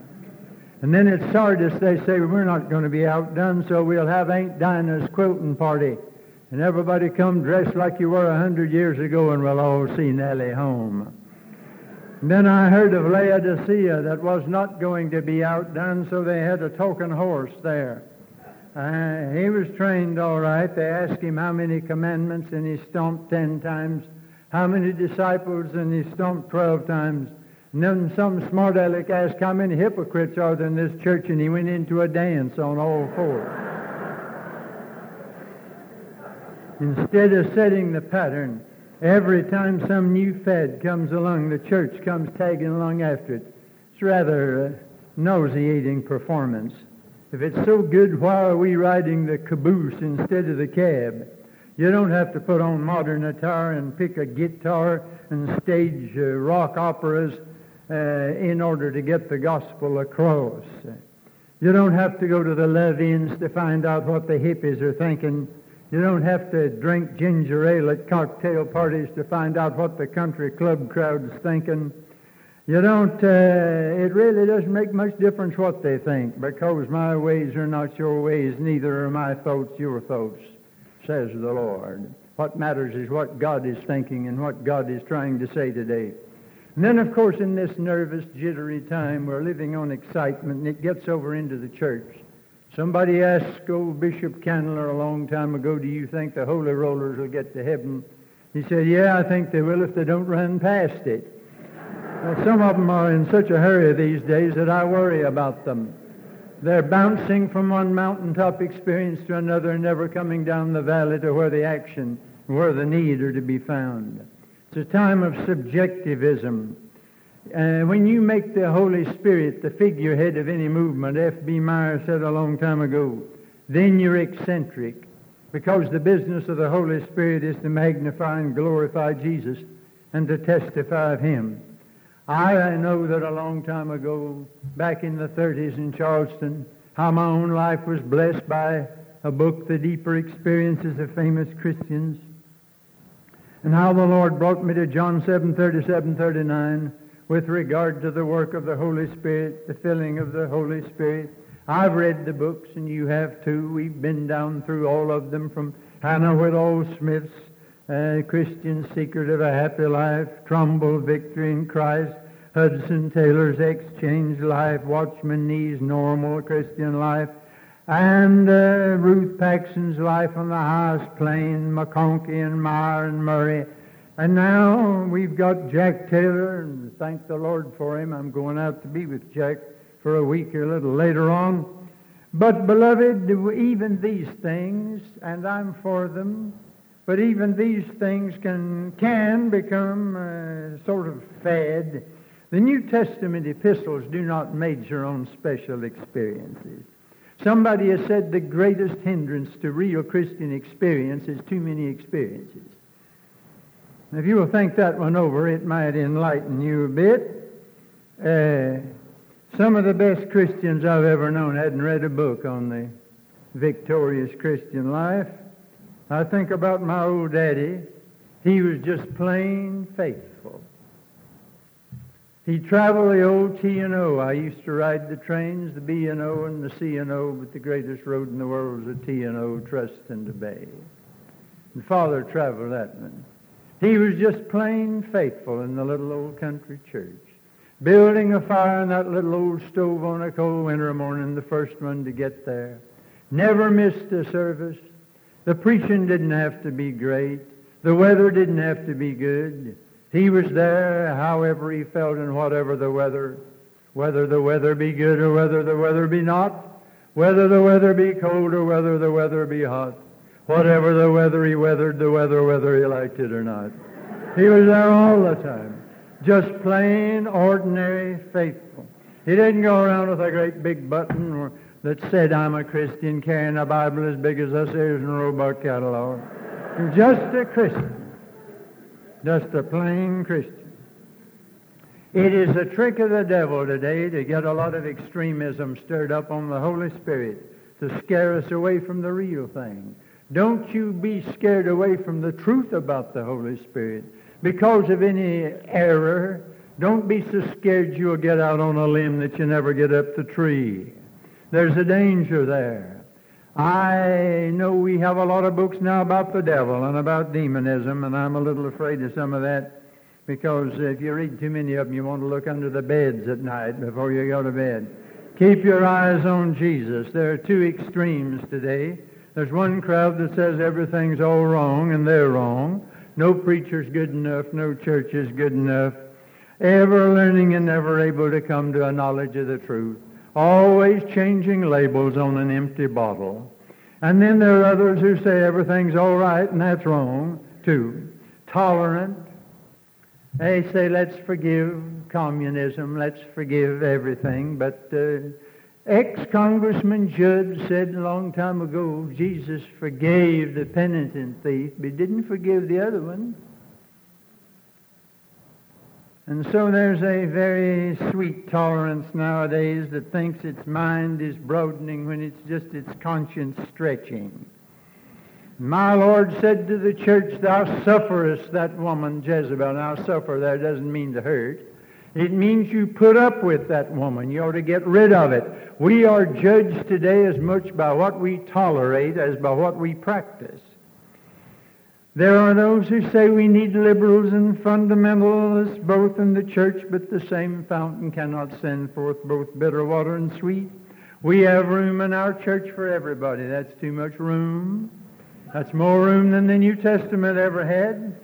And 0.83 0.93
then 0.93 1.07
at 1.07 1.33
Sardis, 1.33 1.79
they 1.81 1.97
say, 1.99 2.19
we're 2.19 2.45
not 2.45 2.69
going 2.69 2.83
to 2.83 2.91
be 2.91 3.07
outdone, 3.07 3.65
so 3.69 3.85
we'll 3.85 4.07
have 4.07 4.31
Aunt 4.31 4.59
Dinah's 4.59 5.09
quilting 5.13 5.55
party. 5.55 5.97
And 6.51 6.61
everybody 6.61 7.09
come 7.09 7.43
dressed 7.43 7.77
like 7.77 7.99
you 7.99 8.11
were 8.11 8.27
a 8.27 8.39
hundred 8.39 8.73
years 8.73 8.99
ago, 8.99 9.31
and 9.31 9.43
we'll 9.43 9.61
all 9.61 9.87
see 9.97 10.11
Nellie 10.11 10.53
home. 10.53 11.17
And 12.21 12.31
then 12.31 12.47
I 12.47 12.69
heard 12.69 12.95
of 12.95 13.07
Laodicea 13.07 14.03
that 14.03 14.23
was 14.23 14.43
not 14.47 14.81
going 14.81 15.11
to 15.13 15.23
be 15.23 15.43
outdone, 15.43 16.07
so 16.11 16.23
they 16.23 16.41
had 16.41 16.63
a 16.63 16.69
token 16.69 17.11
horse 17.11 17.53
there. 17.63 18.03
Uh, 18.75 19.31
he 19.33 19.51
was 19.51 19.69
trained 19.77 20.19
all 20.19 20.41
right. 20.41 20.75
They 20.75 20.87
asked 20.87 21.21
him 21.21 21.37
how 21.37 21.53
many 21.53 21.81
commandments, 21.81 22.53
and 22.53 22.67
he 22.67 22.83
stomped 22.89 23.31
ten 23.31 23.61
times. 23.61 24.05
How 24.49 24.67
many 24.67 24.93
disciples, 24.93 25.75
and 25.75 25.93
he 25.93 26.11
stomped 26.13 26.51
twelve 26.51 26.87
times. 26.87 27.29
And 27.73 27.83
then 27.83 28.13
some 28.17 28.49
smart 28.51 28.77
aleck 28.77 29.11
asked 29.11 29.41
how 29.41 29.53
many 29.53 29.77
hypocrites 29.77 30.39
are 30.39 30.57
there 30.57 30.67
in 30.67 30.75
this 30.75 30.93
church, 31.03 31.27
and 31.29 31.41
he 31.41 31.49
went 31.49 31.69
into 31.69 32.03
a 32.03 32.09
dance 32.09 32.59
on 32.59 32.79
all 32.79 33.11
fours. 33.15 33.49
Instead 36.81 37.33
of 37.33 37.55
setting 37.55 37.93
the 37.93 38.01
pattern, 38.01 38.65
every 39.03 39.45
time 39.45 39.87
some 39.87 40.13
new 40.13 40.43
fad 40.45 40.83
comes 40.83 41.13
along, 41.13 41.51
the 41.51 41.59
church 41.69 42.03
comes 42.05 42.29
tagging 42.39 42.69
along 42.69 43.03
after 43.03 43.37
it. 43.37 43.55
It's 43.93 44.03
rather 44.03 44.67
a 44.67 44.75
nauseating 45.17 46.03
performance. 46.03 46.73
If 47.33 47.41
it's 47.41 47.65
so 47.65 47.81
good, 47.81 48.21
why 48.21 48.43
are 48.43 48.59
we 48.59 48.77
riding 48.77 49.25
the 49.25 49.39
caboose 49.39 49.99
instead 50.03 50.51
of 50.51 50.59
the 50.59 50.67
cab? 50.67 51.27
You 51.79 51.91
don't 51.91 52.11
have 52.11 52.35
to 52.35 52.41
put 52.41 52.61
on 52.61 52.83
modern 52.83 53.25
attire 53.25 53.73
and 53.73 53.97
pick 53.97 54.19
a 54.19 54.27
guitar 54.27 55.03
and 55.31 55.63
stage 55.63 56.13
uh, 56.15 56.21
rock 56.21 56.77
operas 56.77 57.33
uh, 57.91 58.39
in 58.39 58.61
order 58.61 58.93
to 58.93 59.01
get 59.01 59.31
the 59.31 59.39
gospel 59.39 60.01
across. 60.01 60.63
You 61.63 61.73
don't 61.73 61.95
have 61.95 62.21
to 62.21 62.29
go 62.29 62.43
to 62.43 62.55
the 62.55 62.67
Levins 62.67 63.41
to 63.41 63.49
find 63.49 63.87
out 63.87 64.05
what 64.05 64.27
the 64.27 64.35
hippies 64.35 64.83
are 64.83 64.93
thinking. 64.93 65.49
You 65.91 66.03
don't 66.03 66.23
have 66.23 66.51
to 66.51 66.69
drink 66.69 67.17
ginger 67.17 67.67
ale 67.67 67.89
at 67.89 68.11
cocktail 68.11 68.67
parties 68.67 69.09
to 69.15 69.25
find 69.25 69.57
out 69.57 69.79
what 69.79 69.97
the 69.97 70.07
country 70.07 70.51
club 70.51 70.91
crowd's 70.91 71.33
thinking. 71.43 71.93
You 72.69 72.81
don't, 72.81 73.23
uh, 73.25 73.27
it 73.27 74.15
really 74.15 74.47
doesn't 74.47 74.73
make 74.73 74.93
much 74.93 75.19
difference 75.19 75.59
what 75.59 75.83
they 75.83 75.99
think, 75.99 76.41
because 76.41 76.89
my 76.89 77.17
ways 77.17 77.57
are 77.57 77.67
not 77.67 77.99
your 77.99 78.23
ways, 78.23 78.55
neither 78.61 79.05
are 79.05 79.11
my 79.11 79.35
thoughts 79.35 79.77
your 79.81 80.01
thoughts, 80.01 80.41
says 81.05 81.31
the 81.35 81.53
Lord. 81.53 82.15
What 82.37 82.57
matters 82.57 82.95
is 82.95 83.11
what 83.11 83.41
God 83.41 83.67
is 83.67 83.77
thinking 83.89 84.29
and 84.29 84.41
what 84.41 84.63
God 84.63 84.89
is 84.89 85.03
trying 85.09 85.41
to 85.41 85.49
say 85.49 85.73
today. 85.73 86.13
And 86.77 86.85
then, 86.85 87.01
of 87.01 87.13
course, 87.13 87.37
in 87.41 87.57
this 87.57 87.77
nervous, 87.79 88.25
jittery 88.37 88.81
time, 88.83 89.27
we're 89.27 89.43
living 89.43 89.75
on 89.75 89.91
excitement, 89.91 90.59
and 90.59 90.69
it 90.69 90.81
gets 90.83 91.09
over 91.09 91.35
into 91.35 91.57
the 91.57 91.69
church. 91.69 92.17
Somebody 92.77 93.25
asked 93.25 93.69
old 93.69 93.99
Bishop 93.99 94.41
Candler 94.41 94.91
a 94.91 94.97
long 94.97 95.27
time 95.27 95.57
ago, 95.57 95.81
do 95.81 95.89
you 95.89 96.07
think 96.07 96.37
the 96.37 96.47
holy 96.47 96.73
rollers 96.73 97.19
will 97.19 97.27
get 97.27 97.53
to 97.55 97.65
heaven? 97.65 98.05
He 98.55 98.63
said, 98.69 98.87
yeah, 98.87 99.19
I 99.19 99.25
think 99.25 99.51
they 99.51 99.63
will 99.63 99.83
if 99.83 99.97
they 99.97 100.05
don't 100.05 100.27
run 100.27 100.61
past 100.61 101.07
it. 101.09 101.42
Well, 102.23 102.45
some 102.45 102.63
of 102.63 102.77
them 102.77 102.89
are 102.89 103.13
in 103.13 103.29
such 103.33 103.51
a 103.51 103.59
hurry 103.59 103.93
these 103.95 104.23
days 104.29 104.55
that 104.55 104.71
I 104.71 104.85
worry 104.85 105.23
about 105.23 105.65
them. 105.65 105.93
They're 106.63 106.81
bouncing 106.81 107.49
from 107.49 107.69
one 107.69 107.93
mountaintop 107.93 108.63
experience 108.63 109.27
to 109.27 109.39
another 109.39 109.73
and 109.73 109.83
never 109.83 110.09
coming 110.09 110.45
down 110.45 110.73
the 110.73 110.83
valley 110.83 111.19
to 111.19 111.33
where 111.33 111.51
the 111.51 111.65
action, 111.65 112.17
where 112.47 112.73
the 112.73 112.87
need 112.87 113.23
are 113.23 113.33
to 113.33 113.41
be 113.41 113.59
found. 113.59 114.25
It's 114.69 114.77
a 114.77 114.93
time 114.93 115.25
of 115.25 115.35
subjectivism. 115.47 116.77
Uh, 117.53 117.81
when 117.81 118.07
you 118.07 118.21
make 118.21 118.55
the 118.55 118.71
Holy 118.71 119.05
Spirit 119.15 119.61
the 119.61 119.71
figurehead 119.71 120.37
of 120.37 120.49
any 120.49 120.69
movement, 120.69 121.19
F.B. 121.19 121.59
Meyer 121.59 122.01
said 122.07 122.23
a 122.23 122.31
long 122.31 122.57
time 122.57 122.83
ago, 122.83 123.21
then 123.69 123.99
you're 123.99 124.19
eccentric, 124.19 125.09
because 125.51 125.91
the 125.91 125.99
business 125.99 126.49
of 126.49 126.57
the 126.57 126.71
Holy 126.71 127.05
Spirit 127.07 127.43
is 127.43 127.57
to 127.63 127.69
magnify 127.69 128.39
and 128.39 128.55
glorify 128.55 129.13
Jesus 129.13 129.59
and 130.13 130.29
to 130.29 130.39
testify 130.39 131.15
of 131.15 131.21
Him. 131.21 131.61
I 132.29 132.77
know 132.77 133.07
that 133.07 133.23
a 133.23 133.31
long 133.31 133.63
time 133.63 133.91
ago, 133.91 134.47
back 134.77 135.03
in 135.03 135.17
the 135.17 135.29
30s 135.29 135.77
in 135.77 135.93
Charleston, 135.93 136.67
how 136.95 137.11
my 137.11 137.25
own 137.25 137.51
life 137.51 137.87
was 137.87 138.01
blessed 138.01 138.49
by 138.49 138.87
a 139.25 139.31
book, 139.31 139.67
The 139.67 139.79
Deeper 139.79 140.17
Experiences 140.17 140.99
of 140.99 141.15
Famous 141.15 141.49
Christians 141.61 142.21
and 143.65 143.75
how 143.75 143.93
the 143.93 144.05
Lord 144.05 144.39
brought 144.39 144.65
me 144.65 144.75
to 144.75 144.87
John 144.87 145.23
7, 145.25 145.55
37, 145.55 146.17
39 146.17 146.93
with 147.29 147.49
regard 147.49 148.03
to 148.03 148.11
the 148.11 148.25
work 148.25 148.55
of 148.55 148.65
the 148.65 148.77
Holy 148.77 149.11
Spirit, 149.13 149.69
the 149.69 149.75
filling 149.75 150.19
of 150.19 150.33
the 150.33 150.49
Holy 150.49 150.83
Spirit. 150.91 151.31
I've 151.69 151.93
read 151.93 152.25
the 152.25 152.33
books, 152.33 152.69
and 152.75 152.89
you 152.89 153.07
have 153.07 153.45
too. 153.45 153.73
We've 153.73 154.03
been 154.03 154.27
down 154.27 154.63
through 154.63 154.89
all 154.89 155.13
of 155.13 155.31
them 155.31 155.49
from 155.49 155.75
Hannah 156.03 156.35
Whitall 156.35 156.85
Smith's 156.99 157.33
uh, 157.89 158.23
Christian 158.29 158.89
Secret 158.95 159.29
of 159.29 159.41
a 159.41 159.53
Happy 159.53 159.87
Life, 159.87 160.29
Trumbull 160.47 161.01
Victory 161.01 161.53
in 161.53 161.67
Christ, 161.67 162.15
Hudson 162.55 163.11
Taylor's 163.11 163.59
Exchange 163.59 164.41
Life, 164.41 164.83
Watchman 164.85 165.49
Nee's 165.49 165.81
Normal 165.81 166.43
Christian 166.43 167.01
Life, 167.01 167.29
and 167.89 168.49
uh, 168.49 168.97
Ruth 168.99 169.39
Paxson's 169.39 169.99
Life 169.99 170.31
on 170.37 170.49
the 170.49 170.55
Highest 170.55 171.17
Plane, 171.17 171.73
McConkey 171.73 172.47
and 172.47 172.63
Meyer 172.63 173.07
and 173.07 173.25
Murray. 173.25 173.67
And 174.19 174.35
now 174.35 175.05
we've 175.05 175.35
got 175.35 175.71
Jack 175.71 176.11
Taylor, 176.11 176.63
and 176.63 176.97
thank 176.99 177.27
the 177.27 177.37
Lord 177.37 177.73
for 177.77 177.99
him. 177.99 178.13
I'm 178.13 178.31
going 178.31 178.59
out 178.59 178.83
to 178.83 178.89
be 178.89 179.07
with 179.07 179.33
Jack 179.35 179.59
for 180.03 180.17
a 180.17 180.25
week 180.25 180.55
or 180.55 180.65
a 180.65 180.75
little 180.75 180.95
later 180.95 181.31
on. 181.31 181.89
But, 182.35 182.67
beloved, 182.67 183.31
even 183.31 184.01
these 184.01 184.29
things, 184.43 185.03
and 185.23 185.47
I'm 185.47 185.75
for 185.83 186.09
them, 186.09 186.53
but 187.07 187.19
even 187.19 187.57
these 187.57 187.85
things 187.99 188.35
can, 188.43 188.93
can 188.93 189.51
become 189.51 190.17
a 190.17 190.85
sort 190.85 191.09
of 191.09 191.23
fad. 191.43 192.05
The 192.51 192.61
New 192.61 192.83
Testament 192.83 193.47
epistles 193.47 194.05
do 194.13 194.23
not 194.23 194.55
major 194.55 195.05
on 195.05 195.29
special 195.33 195.85
experiences. 195.85 196.85
Somebody 197.43 197.89
has 197.89 198.07
said 198.07 198.31
the 198.31 198.41
greatest 198.41 199.01
hindrance 199.01 199.51
to 199.63 199.73
real 199.73 200.03
Christian 200.03 200.55
experience 200.55 201.27
is 201.27 201.41
too 201.49 201.61
many 201.61 201.87
experiences. 201.87 202.63
If 204.13 204.27
you 204.27 204.37
will 204.37 204.47
think 204.47 204.77
that 204.77 204.99
one 204.99 205.17
over, 205.17 205.49
it 205.49 205.65
might 205.65 205.97
enlighten 205.97 206.61
you 206.61 206.85
a 206.85 206.89
bit. 206.89 207.39
Uh, 208.21 208.81
some 209.57 209.75
of 209.75 209.85
the 209.85 209.95
best 209.95 210.31
Christians 210.31 210.85
I've 210.85 211.05
ever 211.05 211.31
known 211.31 211.57
hadn't 211.57 211.83
read 211.83 212.05
a 212.05 212.09
book 212.09 212.45
on 212.45 212.69
the 212.69 212.89
victorious 213.55 214.31
Christian 214.39 214.93
life. 214.93 215.27
I 216.13 216.25
think 216.25 216.51
about 216.51 216.83
my 216.83 217.05
old 217.05 217.33
daddy. 217.33 217.81
He 218.45 218.61
was 218.61 218.83
just 218.83 219.15
plain 219.15 219.87
faithful. 219.97 220.61
He 222.45 222.59
traveled 222.59 223.13
the 223.13 223.23
old 223.23 223.63
T&O. 223.63 224.19
I 224.19 224.33
used 224.33 224.63
to 224.65 224.73
ride 224.73 225.09
the 225.09 225.17
trains, 225.17 225.75
the 225.75 225.81
B&O 225.81 226.45
and 226.45 226.63
the 226.63 226.77
C&O, 226.79 227.33
but 227.33 227.53
the 227.55 227.59
greatest 227.59 228.05
road 228.05 228.29
in 228.29 228.39
the 228.39 228.47
world 228.47 228.85
was 228.85 228.97
the 228.97 229.07
T&O, 229.07 229.61
trust 229.61 229.95
and 230.11 230.29
obey. 230.29 230.69
And 231.75 231.87
Father 231.87 232.25
traveled 232.25 232.73
that 232.73 232.95
one. 232.97 233.25
He 233.81 233.97
was 233.97 234.19
just 234.19 234.49
plain 234.51 235.09
faithful 235.13 235.63
in 235.63 235.77
the 235.77 235.85
little 235.85 236.13
old 236.13 236.39
country 236.39 236.79
church, 236.91 237.25
building 237.83 238.35
a 238.35 238.41
fire 238.41 238.83
in 238.83 238.91
that 238.91 239.11
little 239.11 239.35
old 239.35 239.63
stove 239.71 240.05
on 240.05 240.23
a 240.23 240.31
cold 240.31 240.67
winter 240.67 240.93
morning, 240.93 241.35
the 241.35 241.41
first 241.43 241.81
one 241.81 242.05
to 242.05 242.13
get 242.13 242.45
there. 242.45 242.81
Never 243.31 243.71
missed 243.71 244.13
a 244.13 244.31
service. 244.31 244.77
The 245.45 245.55
preaching 245.55 246.07
didn't 246.07 246.31
have 246.31 246.63
to 246.63 246.71
be 246.71 246.93
great. 246.93 247.41
The 247.83 247.95
weather 247.95 248.31
didn't 248.31 248.59
have 248.59 248.87
to 248.87 248.95
be 248.95 249.13
good. 249.13 249.77
He 250.13 250.31
was 250.31 250.45
there 250.51 251.15
however 251.17 251.73
he 251.73 251.85
felt 251.85 252.19
and 252.19 252.35
whatever 252.35 252.77
the 252.77 252.91
weather, 252.91 253.39
whether 253.95 254.27
the 254.27 254.41
weather 254.41 254.75
be 254.75 254.93
good 254.93 255.19
or 255.19 255.33
whether 255.33 255.63
the 255.63 255.77
weather 255.77 256.07
be 256.07 256.21
not, 256.21 256.83
whether 257.15 257.49
the 257.49 257.63
weather 257.63 257.93
be 257.95 258.15
cold 258.15 258.55
or 258.55 258.65
whether 258.65 258.99
the 258.99 259.11
weather 259.11 259.47
be 259.47 259.65
hot. 259.65 259.99
Whatever 260.47 260.95
the 260.95 261.11
weather, 261.11 261.45
he 261.45 261.55
weathered 261.55 261.99
the 261.99 262.11
weather 262.11 262.43
whether 262.43 262.77
he 262.77 262.85
liked 262.85 263.19
it 263.21 263.33
or 263.33 263.45
not. 263.45 263.71
He 264.37 264.45
was 264.45 264.67
there 264.67 264.91
all 264.91 265.23
the 265.23 265.35
time. 265.37 265.83
Just 266.25 266.49
plain, 266.63 267.27
ordinary, 267.27 268.19
faithful. 268.33 268.87
He 269.25 269.37
didn't 269.37 269.63
go 269.63 269.81
around 269.81 270.11
with 270.11 270.21
a 270.21 270.31
great 270.31 270.63
big 270.63 270.91
button 270.91 271.53
that 271.83 272.01
said, 272.11 272.33
I'm 272.33 272.55
a 272.55 272.63
Christian, 272.63 273.21
carrying 273.21 273.59
a 273.59 273.67
Bible 273.67 274.09
as 274.09 274.17
big 274.17 274.39
as 274.39 274.53
a 274.53 274.67
Sears 274.67 275.01
and 275.01 275.11
a 275.11 275.13
Roebuck 275.13 275.63
catalog. 275.63 276.21
Just 276.95 277.35
a 277.35 277.45
Christian. 277.45 278.13
Just 279.25 279.53
a 279.55 279.63
plain 279.63 280.25
Christian. 280.25 280.73
It 282.13 282.35
is 282.35 282.55
a 282.57 282.65
trick 282.65 282.99
of 282.99 283.11
the 283.11 283.25
devil 283.25 283.67
today 283.67 284.11
to 284.11 284.23
get 284.23 284.45
a 284.45 284.53
lot 284.53 284.75
of 284.75 284.87
extremism 284.87 285.79
stirred 285.85 286.13
up 286.13 286.31
on 286.31 286.51
the 286.51 286.61
Holy 286.61 286.91
Spirit 287.01 287.79
to 287.81 288.01
scare 288.05 288.35
us 288.35 288.51
away 288.53 288.79
from 288.79 289.01
the 289.03 289.13
real 289.13 289.49
thing. 289.49 289.97
Don't 290.33 290.73
you 290.75 290.93
be 290.93 291.25
scared 291.35 291.69
away 291.69 291.97
from 291.97 292.21
the 292.21 292.33
truth 292.33 292.73
about 292.73 293.13
the 293.13 293.25
Holy 293.25 293.59
Spirit 293.65 294.05
because 294.43 294.89
of 294.89 295.03
any 295.03 295.45
error. 295.67 296.45
Don't 296.79 297.09
be 297.09 297.25
so 297.33 297.43
scared 297.59 297.97
you'll 297.97 298.17
get 298.17 298.41
out 298.41 298.61
on 298.61 298.77
a 298.77 298.87
limb 298.87 299.19
that 299.21 299.39
you 299.39 299.47
never 299.47 299.73
get 299.73 299.93
up 299.93 300.15
the 300.15 300.25
tree. 300.25 300.93
There's 301.53 301.77
a 301.77 301.85
danger 301.85 302.47
there. 302.47 303.05
I 303.55 304.51
know 304.55 304.73
we 304.73 304.99
have 305.01 305.19
a 305.19 305.25
lot 305.25 305.45
of 305.45 305.55
books 305.55 305.77
now 305.83 306.01
about 306.01 306.33
the 306.33 306.41
devil 306.41 306.85
and 306.85 306.97
about 306.97 307.35
demonism, 307.35 308.05
and 308.05 308.17
I'm 308.17 308.37
a 308.37 308.41
little 308.41 308.67
afraid 308.67 309.03
of 309.03 309.13
some 309.15 309.35
of 309.35 309.43
that 309.43 309.83
because 310.27 310.73
if 310.77 310.99
you 311.03 311.13
read 311.13 311.39
too 311.39 311.51
many 311.51 311.75
of 311.75 311.89
them, 311.89 311.95
you 311.95 312.05
want 312.05 312.23
to 312.23 312.27
look 312.27 312.47
under 312.47 312.71
the 312.71 312.81
beds 312.81 313.29
at 313.29 313.41
night 313.41 313.79
before 313.79 314.13
you 314.13 314.27
go 314.29 314.43
to 314.43 314.51
bed. 314.51 314.97
Keep 315.39 315.63
your 315.63 315.85
eyes 315.85 316.25
on 316.25 316.57
Jesus. 316.57 317.13
There 317.13 317.33
are 317.33 317.37
two 317.37 317.65
extremes 317.65 318.41
today. 318.49 318.99
There's 319.35 319.53
one 319.53 319.83
crowd 319.83 320.17
that 320.21 320.35
says 320.35 320.59
everything's 320.59 321.21
all 321.21 321.45
wrong, 321.45 321.93
and 321.93 322.09
they're 322.09 322.31
wrong. 322.31 322.89
No 323.17 323.35
preacher's 323.35 323.93
good 323.93 324.11
enough, 324.11 324.47
no 324.55 324.73
church 324.73 325.13
is 325.13 325.31
good 325.33 325.53
enough. 325.53 325.93
Ever 326.63 327.13
learning 327.13 327.57
and 327.57 327.67
never 327.67 328.01
able 328.01 328.31
to 328.31 328.41
come 328.41 328.73
to 328.73 328.87
a 328.87 328.93
knowledge 328.93 329.37
of 329.37 329.49
the 329.49 329.59
truth. 329.59 329.99
Always 330.35 331.03
changing 331.13 331.63
labels 331.63 332.17
on 332.17 332.39
an 332.39 332.51
empty 332.51 332.87
bottle. 332.87 333.53
And 334.01 334.21
then 334.21 334.39
there 334.39 334.61
are 334.61 334.65
others 334.65 335.01
who 335.01 335.23
say 335.23 335.43
everything's 335.43 335.95
all 335.95 336.17
right, 336.17 336.51
and 336.51 336.61
that's 336.61 336.85
wrong, 336.87 337.39
too. 337.65 338.13
Tolerant, 338.47 339.17
they 340.35 340.63
say, 340.73 340.89
let's 340.89 341.17
forgive 341.27 341.81
communism, 342.09 342.99
let's 342.99 343.21
forgive 343.35 343.83
everything. 343.83 344.57
But 344.57 344.89
uh, 344.93 345.29
ex-Congressman 345.87 347.11
Judd 347.11 347.69
said 347.69 347.95
a 347.95 348.01
long 348.01 348.33
time 348.33 348.61
ago, 348.63 349.11
Jesus 349.17 349.63
forgave 349.79 350.55
the 350.55 350.67
penitent 350.67 351.43
thief, 351.43 351.73
but 351.79 351.97
didn't 351.97 352.25
forgive 352.25 352.69
the 352.69 352.81
other 352.81 353.01
one. 353.01 353.35
And 356.27 356.47
so 356.53 356.71
there's 356.71 357.03
a 357.03 357.27
very 357.27 357.97
sweet 358.11 358.49
tolerance 358.49 359.13
nowadays 359.13 359.91
that 359.91 360.13
thinks 360.13 360.45
its 360.45 360.65
mind 360.69 361.21
is 361.21 361.37
broadening 361.37 362.07
when 362.07 362.23
it's 362.23 362.41
just 362.49 362.67
its 362.75 362.89
conscience 363.01 363.59
stretching. 363.71 364.47
My 365.59 365.95
Lord 365.95 366.33
said 366.41 366.69
to 366.69 366.79
the 366.79 366.95
church, 366.95 367.41
Thou 367.41 367.65
sufferest 367.85 368.53
that 368.53 368.77
woman 368.77 369.23
Jezebel. 369.23 369.75
Now, 369.75 369.97
suffer 369.97 370.39
there 370.41 370.59
doesn't 370.59 370.91
mean 370.91 371.13
to 371.15 371.21
hurt. 371.21 371.61
It 372.15 372.31
means 372.31 372.73
you 372.73 372.87
put 372.87 373.17
up 373.17 373.43
with 373.43 373.69
that 373.69 373.91
woman. 373.91 374.31
You 374.31 374.45
ought 374.45 374.53
to 374.53 374.63
get 374.63 374.87
rid 374.87 375.13
of 375.13 375.33
it. 375.33 375.45
We 375.81 376.05
are 376.05 376.27
judged 376.27 376.87
today 376.89 377.27
as 377.27 377.39
much 377.39 377.77
by 377.77 377.93
what 377.93 378.21
we 378.21 378.39
tolerate 378.39 379.17
as 379.17 379.37
by 379.37 379.51
what 379.51 379.77
we 379.77 379.95
practice. 379.95 380.61
There 382.15 382.37
are 382.37 382.53
those 382.53 382.89
who 382.89 383.11
say 383.11 383.31
we 383.31 383.49
need 383.49 383.75
liberals 383.75 384.35
and 384.35 384.59
fundamentalists 384.59 385.83
both 385.87 386.19
in 386.19 386.35
the 386.35 386.43
church, 386.43 386.85
but 386.91 387.09
the 387.09 387.27
same 387.27 387.65
fountain 387.67 388.11
cannot 388.11 388.53
send 388.61 388.93
forth 388.93 389.17
both 389.25 389.59
bitter 389.59 389.83
water 389.87 390.17
and 390.17 390.31
sweet. 390.39 390.71
We 391.23 391.41
have 391.41 391.69
room 391.69 392.03
in 392.03 392.13
our 392.13 392.35
church 392.35 392.71
for 392.75 392.93
everybody. 392.93 393.47
That's 393.47 393.73
too 393.81 393.93
much 393.93 394.19
room. 394.19 394.91
That's 395.55 395.73
more 395.73 396.05
room 396.05 396.31
than 396.31 396.47
the 396.47 396.59
New 396.59 396.77
Testament 396.77 397.39
ever 397.39 397.65
had. 397.65 398.15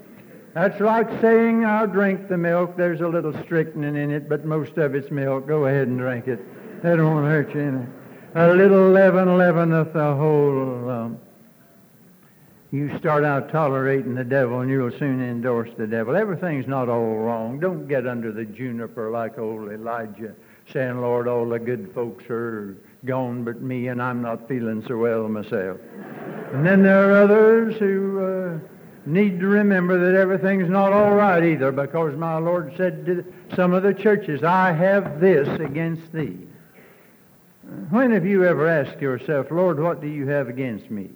That's 0.52 0.80
like 0.80 1.08
saying, 1.22 1.64
I'll 1.64 1.86
drink 1.86 2.28
the 2.28 2.36
milk. 2.36 2.76
There's 2.76 3.00
a 3.00 3.08
little 3.08 3.32
strychnine 3.44 3.96
in 3.96 4.10
it, 4.10 4.28
but 4.28 4.44
most 4.44 4.76
of 4.76 4.94
it's 4.94 5.10
milk. 5.10 5.46
Go 5.46 5.64
ahead 5.64 5.88
and 5.88 5.98
drink 5.98 6.28
it. 6.28 6.40
That 6.82 6.98
won't 6.98 7.24
hurt 7.24 7.54
you 7.54 7.60
any. 7.62 7.86
A 8.34 8.52
little 8.54 8.90
leaven 8.90 9.28
leaveneth 9.28 9.94
the 9.94 10.14
whole 10.14 10.82
lump. 10.84 11.22
You 12.70 12.98
start 12.98 13.24
out 13.24 13.50
tolerating 13.50 14.14
the 14.14 14.24
devil, 14.24 14.60
and 14.60 14.70
you'll 14.70 14.90
soon 14.90 15.22
endorse 15.22 15.70
the 15.78 15.86
devil. 15.86 16.14
Everything's 16.14 16.66
not 16.66 16.90
all 16.90 17.16
wrong. 17.16 17.58
Don't 17.58 17.88
get 17.88 18.06
under 18.06 18.30
the 18.30 18.44
juniper 18.44 19.10
like 19.10 19.38
old 19.38 19.72
Elijah, 19.72 20.34
saying, 20.70 21.00
Lord, 21.00 21.28
all 21.28 21.48
the 21.48 21.58
good 21.58 21.90
folks 21.94 22.24
are 22.28 22.76
gone 23.06 23.42
but 23.42 23.62
me, 23.62 23.88
and 23.88 24.02
I'm 24.02 24.20
not 24.20 24.46
feeling 24.48 24.84
so 24.86 24.98
well 24.98 25.26
myself. 25.28 25.78
And 26.52 26.66
then 26.66 26.82
there 26.82 27.10
are 27.10 27.22
others 27.22 27.76
who 27.76 28.20
uh, 28.20 28.58
need 29.06 29.40
to 29.40 29.46
remember 29.46 29.98
that 30.04 30.18
everything's 30.18 30.68
not 30.68 30.92
all 30.92 31.14
right 31.14 31.42
either, 31.42 31.72
because 31.72 32.14
my 32.18 32.36
Lord 32.36 32.74
said 32.76 33.06
to 33.06 33.24
some 33.56 33.72
of 33.72 33.82
the 33.82 33.94
churches, 33.94 34.44
I 34.44 34.72
have 34.72 35.20
this 35.20 35.48
against 35.58 36.12
thee. 36.12 36.36
When 37.88 38.12
have 38.12 38.26
you 38.26 38.44
ever 38.44 38.68
asked 38.68 39.00
yourself, 39.00 39.50
Lord, 39.50 39.80
what 39.80 40.02
do 40.02 40.06
you 40.06 40.26
have 40.28 40.48
against 40.48 40.90
me? 40.90 41.08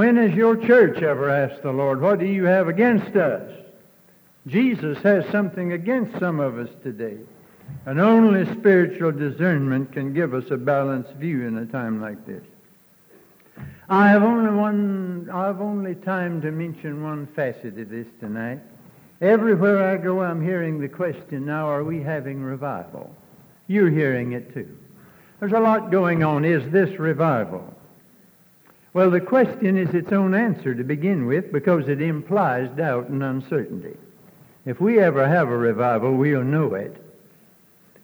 When 0.00 0.16
has 0.16 0.32
your 0.32 0.56
church 0.56 1.02
ever 1.02 1.28
asked 1.28 1.62
the 1.62 1.72
Lord, 1.72 2.00
what 2.00 2.20
do 2.20 2.24
you 2.24 2.44
have 2.44 2.68
against 2.68 3.14
us? 3.16 3.52
Jesus 4.46 4.96
has 5.02 5.26
something 5.30 5.74
against 5.74 6.18
some 6.18 6.40
of 6.40 6.58
us 6.58 6.70
today. 6.82 7.18
And 7.84 8.00
only 8.00 8.50
spiritual 8.50 9.12
discernment 9.12 9.92
can 9.92 10.14
give 10.14 10.32
us 10.32 10.50
a 10.50 10.56
balanced 10.56 11.12
view 11.16 11.46
in 11.46 11.58
a 11.58 11.66
time 11.66 12.00
like 12.00 12.24
this. 12.24 12.42
I 13.90 14.08
have 14.08 14.22
only 14.22 14.50
one, 14.50 15.28
I 15.30 15.48
have 15.48 15.60
only 15.60 15.96
time 15.96 16.40
to 16.40 16.50
mention 16.50 17.02
one 17.02 17.26
facet 17.36 17.78
of 17.78 17.90
this 17.90 18.06
tonight. 18.20 18.60
Everywhere 19.20 19.86
I 19.86 19.98
go, 19.98 20.22
I'm 20.22 20.42
hearing 20.42 20.80
the 20.80 20.88
question 20.88 21.44
now, 21.44 21.68
are 21.68 21.84
we 21.84 22.00
having 22.00 22.42
revival? 22.42 23.14
You're 23.66 23.90
hearing 23.90 24.32
it 24.32 24.54
too. 24.54 24.78
There's 25.40 25.52
a 25.52 25.60
lot 25.60 25.90
going 25.90 26.24
on. 26.24 26.46
Is 26.46 26.72
this 26.72 26.98
revival? 26.98 27.76
Well, 28.92 29.10
the 29.10 29.20
question 29.20 29.76
is 29.76 29.94
its 29.94 30.12
own 30.12 30.34
answer 30.34 30.74
to 30.74 30.82
begin 30.82 31.26
with 31.26 31.52
because 31.52 31.88
it 31.88 32.02
implies 32.02 32.68
doubt 32.70 33.08
and 33.08 33.22
uncertainty. 33.22 33.96
If 34.66 34.80
we 34.80 34.98
ever 34.98 35.26
have 35.26 35.48
a 35.48 35.56
revival, 35.56 36.16
we'll 36.16 36.42
know 36.42 36.74
it. 36.74 36.96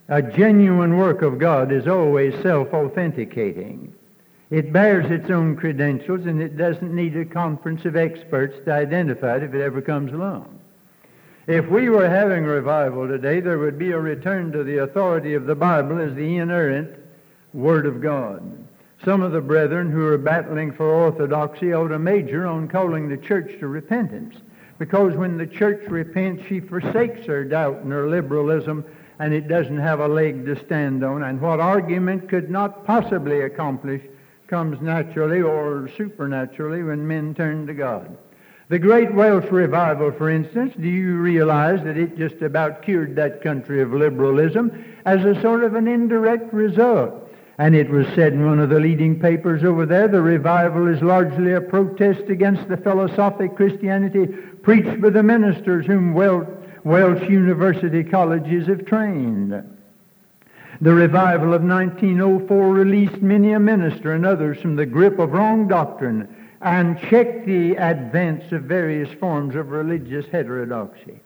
A 0.07 0.21
genuine 0.21 0.95
work 0.95 1.21
of 1.21 1.39
God 1.39 1.73
is 1.73 1.87
always 1.87 2.33
self-authenticating. 2.41 3.93
It 4.49 4.71
bears 4.71 5.11
its 5.11 5.29
own 5.29 5.57
credentials, 5.57 6.25
and 6.25 6.41
it 6.41 6.55
doesn't 6.55 6.95
need 6.95 7.17
a 7.17 7.25
conference 7.25 7.83
of 7.83 7.97
experts 7.97 8.57
to 8.63 8.71
identify 8.71 9.35
it 9.35 9.43
if 9.43 9.53
it 9.53 9.61
ever 9.61 9.81
comes 9.81 10.13
along. 10.13 10.57
If 11.47 11.67
we 11.67 11.89
were 11.89 12.07
having 12.09 12.45
revival 12.45 13.07
today, 13.07 13.41
there 13.41 13.57
would 13.57 13.77
be 13.77 13.91
a 13.91 13.99
return 13.99 14.53
to 14.53 14.63
the 14.63 14.77
authority 14.77 15.33
of 15.33 15.45
the 15.45 15.55
Bible 15.55 15.99
as 15.99 16.15
the 16.15 16.37
inerrant 16.37 16.91
Word 17.53 17.85
of 17.85 18.01
God. 18.01 18.66
Some 19.05 19.21
of 19.21 19.31
the 19.31 19.41
brethren 19.41 19.91
who 19.91 20.05
are 20.07 20.17
battling 20.17 20.73
for 20.73 20.89
orthodoxy 20.89 21.73
ought 21.73 21.89
to 21.89 21.99
major 21.99 22.47
on 22.47 22.67
calling 22.67 23.07
the 23.07 23.17
church 23.17 23.59
to 23.59 23.67
repentance. 23.67 24.35
Because 24.79 25.15
when 25.15 25.37
the 25.37 25.47
church 25.47 25.87
repents, 25.87 26.43
she 26.47 26.59
forsakes 26.59 27.25
her 27.25 27.43
doubt 27.43 27.77
and 27.81 27.91
her 27.91 28.09
liberalism, 28.09 28.85
and 29.19 29.33
it 29.33 29.47
doesn't 29.47 29.79
have 29.79 29.99
a 29.99 30.07
leg 30.07 30.45
to 30.45 30.55
stand 30.65 31.03
on. 31.03 31.23
And 31.23 31.41
what 31.41 31.59
argument 31.59 32.29
could 32.29 32.49
not 32.49 32.85
possibly 32.85 33.41
accomplish 33.41 34.01
comes 34.47 34.81
naturally 34.81 35.41
or 35.41 35.89
supernaturally 35.97 36.83
when 36.83 37.07
men 37.07 37.33
turn 37.33 37.67
to 37.67 37.73
God. 37.73 38.17
The 38.69 38.79
Great 38.79 39.13
Welsh 39.13 39.49
Revival, 39.49 40.11
for 40.11 40.29
instance, 40.29 40.73
do 40.75 40.87
you 40.87 41.17
realize 41.17 41.83
that 41.83 41.97
it 41.97 42.17
just 42.17 42.41
about 42.41 42.81
cured 42.81 43.15
that 43.15 43.41
country 43.41 43.81
of 43.81 43.93
liberalism 43.93 44.83
as 45.05 45.23
a 45.23 45.39
sort 45.41 45.63
of 45.63 45.75
an 45.75 45.87
indirect 45.87 46.53
result? 46.53 47.26
And 47.59 47.75
it 47.75 47.89
was 47.89 48.05
said 48.13 48.33
in 48.33 48.45
one 48.45 48.59
of 48.59 48.69
the 48.69 48.79
leading 48.79 49.19
papers 49.19 49.63
over 49.63 49.85
there, 49.85 50.07
the 50.07 50.21
revival 50.21 50.87
is 50.87 51.01
largely 51.01 51.53
a 51.53 51.61
protest 51.61 52.29
against 52.29 52.67
the 52.67 52.77
philosophic 52.77 53.55
Christianity 53.55 54.27
preached 54.61 55.01
by 55.01 55.09
the 55.09 55.23
ministers 55.23 55.87
whom 55.87 56.13
Welsh 56.13 57.29
university 57.29 58.03
colleges 58.03 58.67
have 58.67 58.85
trained. 58.85 59.63
The 60.81 60.93
revival 60.93 61.55
of 61.55 61.63
1904 61.63 62.69
released 62.71 63.23
many 63.23 63.53
a 63.53 63.59
minister 63.59 64.13
and 64.13 64.23
others 64.23 64.59
from 64.59 64.75
the 64.75 64.85
grip 64.85 65.17
of 65.17 65.31
wrong 65.31 65.67
doctrine 65.67 66.27
and 66.61 66.99
checked 67.09 67.47
the 67.47 67.75
advance 67.75 68.51
of 68.51 68.63
various 68.63 69.11
forms 69.19 69.55
of 69.55 69.69
religious 69.69 70.27
heterodoxy. 70.27 71.19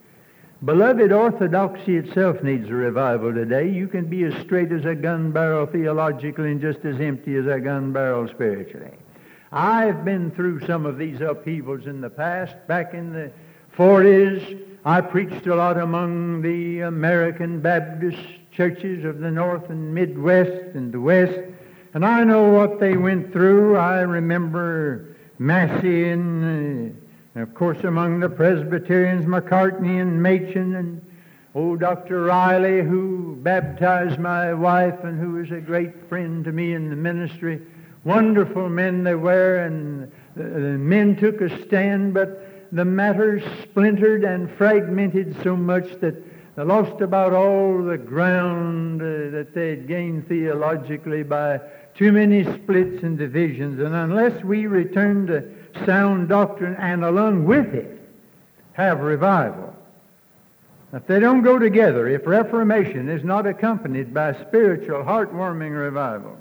Beloved, 0.63 1.11
orthodoxy 1.11 1.97
itself 1.97 2.43
needs 2.43 2.69
a 2.69 2.73
revival 2.73 3.33
today. 3.33 3.67
You 3.67 3.87
can 3.87 4.05
be 4.05 4.25
as 4.25 4.35
straight 4.43 4.71
as 4.71 4.85
a 4.85 4.93
gun 4.93 5.31
barrel 5.31 5.65
theologically 5.65 6.51
and 6.51 6.61
just 6.61 6.85
as 6.85 7.01
empty 7.01 7.35
as 7.35 7.47
a 7.47 7.59
gun 7.59 7.91
barrel 7.91 8.27
spiritually. 8.27 8.91
I've 9.51 10.05
been 10.05 10.29
through 10.29 10.67
some 10.67 10.85
of 10.85 10.99
these 10.99 11.19
upheavals 11.19 11.87
in 11.87 11.99
the 11.99 12.11
past. 12.11 12.55
Back 12.67 12.93
in 12.93 13.11
the 13.11 13.31
40s, 13.75 14.61
I 14.85 15.01
preached 15.01 15.47
a 15.47 15.55
lot 15.55 15.79
among 15.79 16.43
the 16.43 16.81
American 16.81 17.59
Baptist 17.59 18.21
churches 18.51 19.03
of 19.03 19.17
the 19.17 19.31
North 19.31 19.67
and 19.71 19.95
Midwest 19.95 20.75
and 20.75 20.93
the 20.93 21.01
West, 21.01 21.39
and 21.95 22.05
I 22.05 22.23
know 22.23 22.49
what 22.49 22.79
they 22.79 22.97
went 22.97 23.33
through. 23.33 23.77
I 23.77 24.01
remember 24.01 25.15
Massee 25.39 26.09
and, 26.09 26.93
uh, 26.93 27.10
uh, 27.35 27.39
of 27.39 27.53
course, 27.53 27.83
among 27.83 28.19
the 28.19 28.29
Presbyterians, 28.29 29.25
Macartney 29.25 30.01
and 30.01 30.21
Machen 30.21 30.75
and 30.75 31.01
old 31.55 31.79
Dr. 31.79 32.23
Riley, 32.23 32.81
who 32.81 33.37
baptized 33.41 34.19
my 34.19 34.53
wife 34.53 35.03
and 35.03 35.19
who 35.19 35.33
was 35.33 35.51
a 35.51 35.59
great 35.59 36.07
friend 36.07 36.43
to 36.45 36.51
me 36.51 36.73
in 36.73 36.89
the 36.89 36.95
ministry. 36.95 37.61
Wonderful 38.03 38.69
men 38.69 39.03
they 39.03 39.15
were, 39.15 39.57
and 39.57 40.11
the 40.35 40.43
men 40.43 41.15
took 41.15 41.41
a 41.41 41.63
stand, 41.65 42.13
but 42.13 42.67
the 42.71 42.85
matter 42.85 43.41
splintered 43.63 44.23
and 44.23 44.49
fragmented 44.51 45.35
so 45.43 45.55
much 45.55 45.99
that 45.99 46.15
they 46.55 46.63
lost 46.63 47.01
about 47.01 47.33
all 47.33 47.83
the 47.83 47.97
ground 47.97 49.01
uh, 49.01 49.29
that 49.31 49.53
they 49.53 49.69
had 49.71 49.87
gained 49.87 50.27
theologically 50.27 51.23
by 51.23 51.59
too 51.95 52.11
many 52.11 52.43
splits 52.43 53.03
and 53.03 53.17
divisions. 53.17 53.79
And 53.79 53.93
unless 53.93 54.43
we 54.43 54.67
return 54.67 55.27
to 55.27 55.43
sound 55.85 56.29
doctrine 56.29 56.75
and 56.75 57.03
along 57.03 57.45
with 57.45 57.73
it 57.73 57.99
have 58.73 58.99
revival, 58.99 59.75
if 60.93 61.07
they 61.07 61.19
don't 61.19 61.41
go 61.41 61.57
together, 61.57 62.07
if 62.07 62.25
Reformation 62.25 63.07
is 63.07 63.23
not 63.23 63.47
accompanied 63.47 64.13
by 64.13 64.33
spiritual, 64.33 65.03
heartwarming 65.03 65.77
revival, 65.77 66.37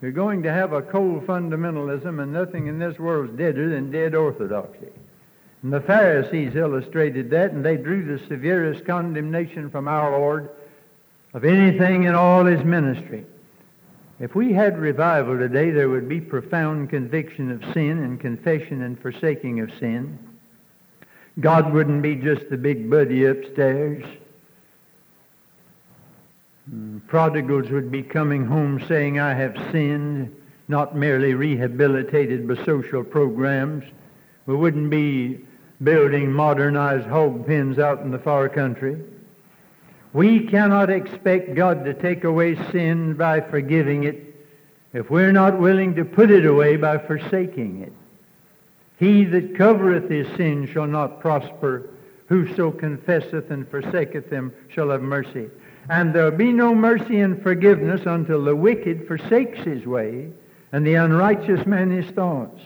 you're 0.00 0.12
going 0.12 0.42
to 0.42 0.52
have 0.52 0.72
a 0.72 0.82
cold 0.82 1.26
fundamentalism, 1.26 2.22
and 2.22 2.32
nothing 2.32 2.66
in 2.66 2.78
this 2.78 2.98
world 2.98 3.30
is 3.30 3.36
deader 3.36 3.68
than 3.68 3.90
dead 3.90 4.14
orthodoxy. 4.14 4.88
And 5.62 5.72
the 5.72 5.80
Pharisees 5.80 6.56
illustrated 6.56 7.30
that, 7.30 7.52
and 7.52 7.64
they 7.64 7.76
drew 7.76 8.04
the 8.04 8.24
severest 8.26 8.84
condemnation 8.84 9.70
from 9.70 9.86
our 9.86 10.10
Lord 10.18 10.50
of 11.34 11.44
anything 11.44 12.04
in 12.04 12.14
all 12.14 12.44
his 12.44 12.64
ministry. 12.64 13.24
If 14.20 14.34
we 14.34 14.52
had 14.52 14.78
revival 14.78 15.38
today, 15.38 15.70
there 15.70 15.88
would 15.88 16.08
be 16.08 16.20
profound 16.20 16.90
conviction 16.90 17.50
of 17.50 17.62
sin 17.72 17.98
and 17.98 18.20
confession 18.20 18.82
and 18.82 19.00
forsaking 19.00 19.60
of 19.60 19.72
sin. 19.78 20.18
God 21.40 21.72
wouldn't 21.72 22.02
be 22.02 22.14
just 22.16 22.48
the 22.50 22.56
big 22.56 22.90
buddy 22.90 23.24
upstairs. 23.24 24.04
Hmm, 26.70 26.98
prodigals 27.08 27.70
would 27.70 27.90
be 27.90 28.02
coming 28.02 28.44
home 28.44 28.80
saying, 28.86 29.18
I 29.18 29.34
have 29.34 29.56
sinned, 29.72 30.34
not 30.68 30.94
merely 30.94 31.34
rehabilitated 31.34 32.46
by 32.46 32.62
social 32.64 33.02
programs. 33.02 33.84
We 34.46 34.54
wouldn't 34.54 34.90
be 34.90 35.40
building 35.82 36.30
modernized 36.30 37.08
hog 37.08 37.46
pens 37.46 37.78
out 37.78 38.00
in 38.00 38.10
the 38.10 38.18
far 38.18 38.48
country. 38.48 39.02
We 40.12 40.46
cannot 40.46 40.90
expect 40.90 41.54
God 41.54 41.84
to 41.84 41.94
take 41.94 42.24
away 42.24 42.56
sin 42.70 43.14
by 43.14 43.40
forgiving 43.40 44.04
it 44.04 44.34
if 44.92 45.08
we're 45.08 45.32
not 45.32 45.58
willing 45.58 45.94
to 45.94 46.04
put 46.04 46.30
it 46.30 46.44
away 46.44 46.76
by 46.76 46.98
forsaking 46.98 47.82
it. 47.82 47.92
He 48.98 49.24
that 49.24 49.56
covereth 49.56 50.10
his 50.10 50.28
sin 50.36 50.68
shall 50.70 50.86
not 50.86 51.20
prosper. 51.20 51.88
Whoso 52.26 52.70
confesseth 52.70 53.50
and 53.50 53.68
forsaketh 53.68 54.28
them 54.30 54.52
shall 54.68 54.90
have 54.90 55.02
mercy. 55.02 55.48
And 55.88 56.14
there'll 56.14 56.30
be 56.30 56.52
no 56.52 56.74
mercy 56.74 57.20
and 57.20 57.42
forgiveness 57.42 58.02
until 58.06 58.44
the 58.44 58.54
wicked 58.54 59.08
forsakes 59.08 59.60
his 59.60 59.86
way 59.86 60.30
and 60.72 60.86
the 60.86 60.94
unrighteous 60.94 61.66
man 61.66 61.90
his 61.90 62.10
thoughts. 62.12 62.60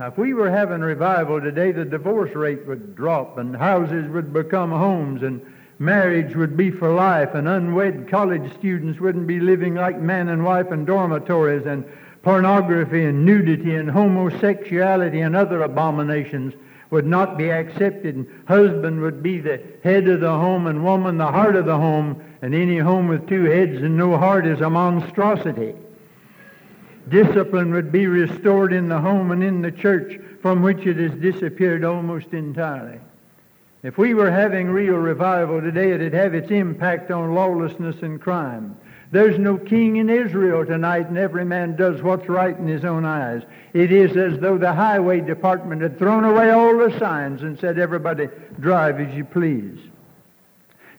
Now, 0.00 0.06
if 0.06 0.16
we 0.16 0.32
were 0.32 0.50
having 0.50 0.80
revival 0.80 1.40
today, 1.40 1.72
the 1.72 1.84
divorce 1.84 2.34
rate 2.34 2.66
would 2.66 2.96
drop 2.96 3.38
and 3.38 3.54
houses 3.54 4.10
would 4.10 4.32
become 4.32 4.70
homes 4.70 5.22
and 5.22 5.40
marriage 5.82 6.36
would 6.36 6.56
be 6.56 6.70
for 6.70 6.94
life 6.94 7.34
and 7.34 7.48
unwed 7.48 8.08
college 8.08 8.52
students 8.54 9.00
wouldn't 9.00 9.26
be 9.26 9.40
living 9.40 9.74
like 9.74 10.00
man 10.00 10.28
and 10.28 10.44
wife 10.44 10.70
in 10.70 10.84
dormitories 10.84 11.66
and 11.66 11.84
pornography 12.22 13.04
and 13.04 13.26
nudity 13.26 13.74
and 13.74 13.90
homosexuality 13.90 15.20
and 15.20 15.34
other 15.34 15.62
abominations 15.62 16.54
would 16.90 17.04
not 17.04 17.36
be 17.36 17.50
accepted 17.50 18.14
and 18.14 18.26
husband 18.46 19.00
would 19.00 19.24
be 19.24 19.40
the 19.40 19.60
head 19.82 20.06
of 20.06 20.20
the 20.20 20.30
home 20.30 20.68
and 20.68 20.84
woman 20.84 21.18
the 21.18 21.26
heart 21.26 21.56
of 21.56 21.66
the 21.66 21.76
home 21.76 22.22
and 22.42 22.54
any 22.54 22.78
home 22.78 23.08
with 23.08 23.26
two 23.26 23.44
heads 23.44 23.82
and 23.82 23.96
no 23.96 24.16
heart 24.16 24.46
is 24.46 24.60
a 24.60 24.70
monstrosity. 24.70 25.74
Discipline 27.08 27.72
would 27.72 27.90
be 27.90 28.06
restored 28.06 28.72
in 28.72 28.88
the 28.88 29.00
home 29.00 29.32
and 29.32 29.42
in 29.42 29.62
the 29.62 29.72
church 29.72 30.20
from 30.42 30.62
which 30.62 30.86
it 30.86 30.96
has 30.98 31.12
disappeared 31.18 31.82
almost 31.82 32.32
entirely. 32.32 33.00
If 33.82 33.98
we 33.98 34.14
were 34.14 34.30
having 34.30 34.68
real 34.68 34.94
revival 34.94 35.60
today, 35.60 35.90
it'd 35.90 36.12
have 36.12 36.34
its 36.34 36.52
impact 36.52 37.10
on 37.10 37.34
lawlessness 37.34 37.96
and 38.02 38.20
crime. 38.20 38.76
There's 39.10 39.38
no 39.40 39.58
king 39.58 39.96
in 39.96 40.08
Israel 40.08 40.64
tonight, 40.64 41.08
and 41.08 41.18
every 41.18 41.44
man 41.44 41.74
does 41.74 42.00
what's 42.00 42.28
right 42.28 42.56
in 42.56 42.68
his 42.68 42.84
own 42.84 43.04
eyes. 43.04 43.42
It 43.74 43.90
is 43.90 44.16
as 44.16 44.38
though 44.38 44.56
the 44.56 44.72
highway 44.72 45.20
department 45.20 45.82
had 45.82 45.98
thrown 45.98 46.24
away 46.24 46.50
all 46.50 46.78
the 46.78 46.96
signs 46.98 47.42
and 47.42 47.58
said, 47.58 47.76
everybody 47.76 48.28
drive 48.60 49.00
as 49.00 49.12
you 49.14 49.24
please. 49.24 49.78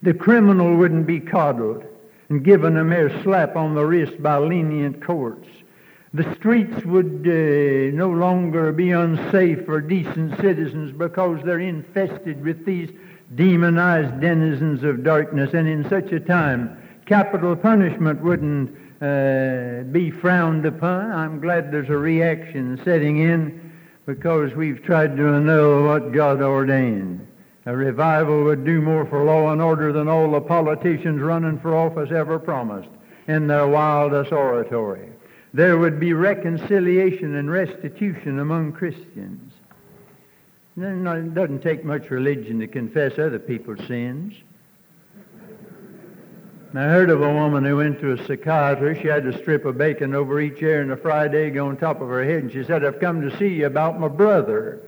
The 0.02 0.14
criminal 0.14 0.76
wouldn't 0.76 1.06
be 1.06 1.20
coddled 1.20 1.84
and 2.28 2.44
given 2.44 2.76
a 2.76 2.84
mere 2.84 3.22
slap 3.22 3.56
on 3.56 3.74
the 3.74 3.84
wrist 3.84 4.22
by 4.22 4.36
lenient 4.36 5.02
courts. 5.02 5.48
The 6.14 6.32
streets 6.36 6.84
would 6.84 7.26
uh, 7.26 7.96
no 7.96 8.08
longer 8.08 8.70
be 8.70 8.92
unsafe 8.92 9.64
for 9.64 9.80
decent 9.80 10.40
citizens 10.40 10.96
because 10.96 11.40
they're 11.44 11.58
infested 11.58 12.44
with 12.44 12.64
these 12.64 12.88
demonized 13.34 14.20
denizens 14.20 14.84
of 14.84 15.02
darkness. 15.02 15.54
And 15.54 15.66
in 15.66 15.88
such 15.88 16.12
a 16.12 16.20
time, 16.20 16.80
capital 17.04 17.56
punishment 17.56 18.22
wouldn't 18.22 18.70
uh, 19.02 19.90
be 19.90 20.12
frowned 20.12 20.64
upon. 20.66 21.10
I'm 21.10 21.40
glad 21.40 21.72
there's 21.72 21.88
a 21.88 21.96
reaction 21.96 22.80
setting 22.84 23.18
in 23.18 23.72
because 24.06 24.54
we've 24.54 24.84
tried 24.84 25.16
to 25.16 25.34
annul 25.34 25.82
what 25.82 26.12
God 26.12 26.40
ordained. 26.40 27.26
A 27.66 27.74
revival 27.74 28.44
would 28.44 28.64
do 28.64 28.80
more 28.80 29.04
for 29.06 29.24
law 29.24 29.50
and 29.50 29.60
order 29.60 29.92
than 29.92 30.06
all 30.06 30.30
the 30.30 30.40
politicians 30.40 31.20
running 31.20 31.58
for 31.58 31.74
office 31.74 32.12
ever 32.12 32.38
promised 32.38 32.90
in 33.26 33.48
their 33.48 33.66
wildest 33.66 34.30
oratory 34.30 35.13
there 35.54 35.78
would 35.78 36.00
be 36.00 36.12
reconciliation 36.12 37.36
and 37.36 37.48
restitution 37.48 38.40
among 38.40 38.72
Christians. 38.72 39.52
It 40.76 41.34
doesn't 41.34 41.62
take 41.62 41.84
much 41.84 42.10
religion 42.10 42.58
to 42.58 42.66
confess 42.66 43.12
other 43.20 43.38
people's 43.38 43.86
sins. 43.86 44.34
I 46.76 46.82
heard 46.82 47.08
of 47.08 47.22
a 47.22 47.32
woman 47.32 47.64
who 47.64 47.76
went 47.76 48.00
to 48.00 48.14
a 48.14 48.26
psychiatrist. 48.26 49.00
She 49.00 49.06
had 49.06 49.24
a 49.26 49.38
strip 49.38 49.64
of 49.64 49.78
bacon 49.78 50.12
over 50.12 50.40
each 50.40 50.60
ear 50.60 50.82
and 50.82 50.90
a 50.90 50.96
fried 50.96 51.32
egg 51.32 51.56
on 51.56 51.76
top 51.76 52.00
of 52.00 52.08
her 52.08 52.24
head, 52.24 52.42
and 52.42 52.52
she 52.52 52.64
said, 52.64 52.84
I've 52.84 52.98
come 52.98 53.20
to 53.20 53.38
see 53.38 53.46
you 53.46 53.66
about 53.66 54.00
my 54.00 54.08
brother. 54.08 54.80